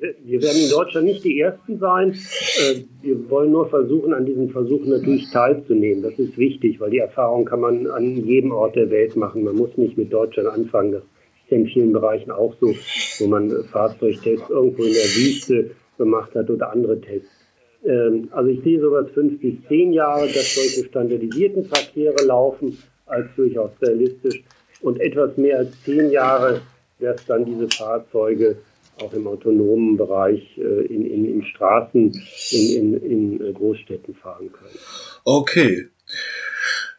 Wir 0.00 0.42
werden 0.42 0.62
in 0.62 0.70
Deutschland 0.70 1.06
nicht 1.06 1.22
die 1.24 1.40
Ersten 1.40 1.78
sein. 1.78 2.12
Äh, 2.12 2.80
wir 3.02 3.28
wollen 3.28 3.52
nur 3.52 3.68
versuchen, 3.68 4.14
an 4.14 4.24
diesen 4.24 4.48
Versuchen 4.50 4.88
natürlich 4.88 5.30
teilzunehmen. 5.30 6.02
Das 6.02 6.18
ist 6.18 6.38
wichtig, 6.38 6.80
weil 6.80 6.90
die 6.90 6.98
Erfahrung 6.98 7.44
kann 7.44 7.60
man 7.60 7.86
an 7.86 8.16
jedem 8.24 8.52
Ort 8.52 8.76
der 8.76 8.90
Welt 8.90 9.14
machen. 9.16 9.44
Man 9.44 9.56
muss 9.56 9.76
nicht 9.76 9.98
mit 9.98 10.10
Deutschland 10.10 10.48
anfangen. 10.48 10.92
Das 10.92 11.02
ist 11.02 11.52
in 11.52 11.66
vielen 11.66 11.92
Bereichen 11.92 12.30
auch 12.30 12.54
so, 12.60 12.74
wo 13.18 13.26
man 13.26 13.50
Fahrzeugtests 13.70 14.48
irgendwo 14.48 14.84
in 14.84 14.94
der 14.94 15.02
Wüste 15.02 15.70
gemacht 15.98 16.34
hat 16.34 16.48
oder 16.48 16.72
andere 16.72 16.98
Tests. 16.98 17.28
Ähm, 17.84 18.28
also 18.30 18.48
ich 18.48 18.62
sehe 18.62 18.80
sowas 18.80 19.06
fünf 19.12 19.38
bis 19.40 19.54
zehn 19.68 19.92
Jahre, 19.92 20.26
dass 20.28 20.54
solche 20.54 20.88
standardisierten 20.88 21.64
Verkehre 21.64 22.24
laufen, 22.24 22.78
als 23.04 23.26
durchaus 23.36 23.70
realistisch. 23.82 24.42
Und 24.80 24.98
etwas 24.98 25.36
mehr 25.36 25.58
als 25.58 25.82
zehn 25.84 26.10
Jahre 26.10 26.62
es 27.00 27.24
dann 27.26 27.44
diese 27.44 27.68
Fahrzeuge 27.68 28.56
auch 29.02 29.12
im 29.12 29.26
autonomen 29.26 29.96
Bereich 29.96 30.42
äh, 30.58 30.86
in, 30.86 31.04
in, 31.06 31.24
in 31.24 31.44
Straßen 31.44 32.12
in, 32.50 32.94
in, 32.94 32.94
in 33.02 33.46
äh, 33.46 33.52
Großstädten 33.52 34.14
fahren 34.14 34.52
können. 34.52 34.78
Okay. 35.24 35.86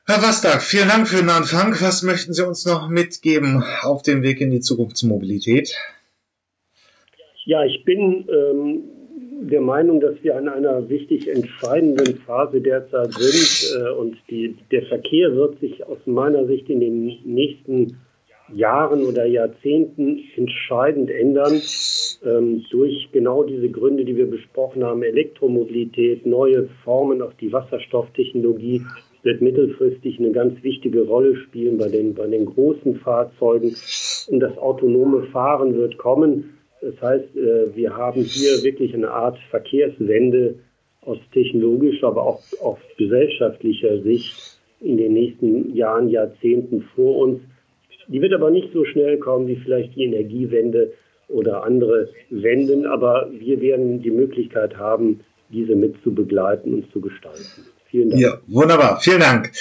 Herr 0.07 0.17
Wastag, 0.17 0.61
vielen 0.61 0.89
Dank 0.89 1.07
für 1.07 1.17
den 1.17 1.29
Anfang. 1.29 1.73
Was 1.79 2.03
möchten 2.03 2.33
Sie 2.33 2.45
uns 2.45 2.65
noch 2.65 2.89
mitgeben 2.89 3.63
auf 3.81 4.01
dem 4.01 4.23
Weg 4.23 4.41
in 4.41 4.51
die 4.51 4.59
Zukunftsmobilität? 4.59 5.75
Ja, 7.45 7.63
ich 7.63 7.83
bin 7.85 8.27
ähm, 8.29 8.83
der 9.49 9.61
Meinung, 9.61 9.99
dass 9.99 10.15
wir 10.21 10.35
an 10.35 10.49
einer 10.49 10.89
wichtig 10.89 11.27
entscheidenden 11.27 12.17
Phase 12.17 12.61
derzeit 12.61 13.13
sind 13.13 13.81
äh, 13.81 13.89
und 13.91 14.17
die, 14.29 14.57
der 14.71 14.83
Verkehr 14.87 15.35
wird 15.35 15.59
sich 15.59 15.85
aus 15.85 15.99
meiner 16.05 16.45
Sicht 16.45 16.69
in 16.69 16.79
den 16.79 17.05
nächsten 17.23 17.79
Jahren 17.79 18.10
oder 18.49 19.25
Jahrzehnten 19.25 20.23
entscheidend 20.35 21.09
ändern 21.09 21.61
ähm, 22.25 22.65
durch 22.69 23.09
genau 23.11 23.43
diese 23.43 23.69
Gründe, 23.69 24.05
die 24.05 24.17
wir 24.17 24.29
besprochen 24.29 24.83
haben, 24.83 25.03
Elektromobilität, 25.03 26.25
neue 26.25 26.67
Formen, 26.83 27.21
auch 27.21 27.33
die 27.33 27.53
Wasserstofftechnologie 27.53 28.83
wird 29.23 29.41
mittelfristig 29.41 30.19
eine 30.19 30.31
ganz 30.31 30.61
wichtige 30.63 31.03
Rolle 31.03 31.35
spielen 31.35 31.77
bei 31.77 31.87
den, 31.87 32.13
bei 32.15 32.27
den 32.27 32.45
großen 32.45 32.95
Fahrzeugen 32.97 33.75
und 34.27 34.39
das 34.39 34.57
autonome 34.57 35.23
Fahren 35.27 35.75
wird 35.75 35.97
kommen. 35.97 36.57
Das 36.81 36.99
heißt, 37.01 37.35
äh, 37.35 37.75
wir 37.75 37.95
haben 37.95 38.21
hier 38.21 38.63
wirklich 38.63 38.93
eine 38.93 39.11
Art 39.11 39.37
Verkehrswende 39.49 40.55
aus 41.01 41.19
technologischer, 41.33 42.07
aber 42.07 42.23
auch 42.23 42.41
aus 42.61 42.79
gesellschaftlicher 42.97 44.01
Sicht 44.01 44.59
in 44.79 44.97
den 44.97 45.13
nächsten 45.13 45.75
Jahren, 45.75 46.09
Jahrzehnten 46.09 46.81
vor 46.95 47.17
uns. 47.17 47.41
Die 48.11 48.21
wird 48.21 48.33
aber 48.33 48.51
nicht 48.51 48.73
so 48.73 48.83
schnell 48.83 49.17
kommen 49.17 49.47
wie 49.47 49.55
vielleicht 49.55 49.95
die 49.95 50.03
Energiewende 50.03 50.91
oder 51.29 51.63
andere 51.63 52.09
Wenden, 52.29 52.85
aber 52.85 53.29
wir 53.31 53.61
werden 53.61 54.01
die 54.01 54.11
Möglichkeit 54.11 54.77
haben, 54.77 55.21
diese 55.49 55.75
mit 55.75 55.95
zu 56.03 56.13
begleiten 56.13 56.73
und 56.73 56.91
zu 56.91 56.99
gestalten. 56.99 57.65
Vielen 57.89 58.09
Dank. 58.09 58.21
Ja, 58.21 58.37
wunderbar. 58.47 58.99
Vielen 59.01 59.19
Dank. 59.19 59.51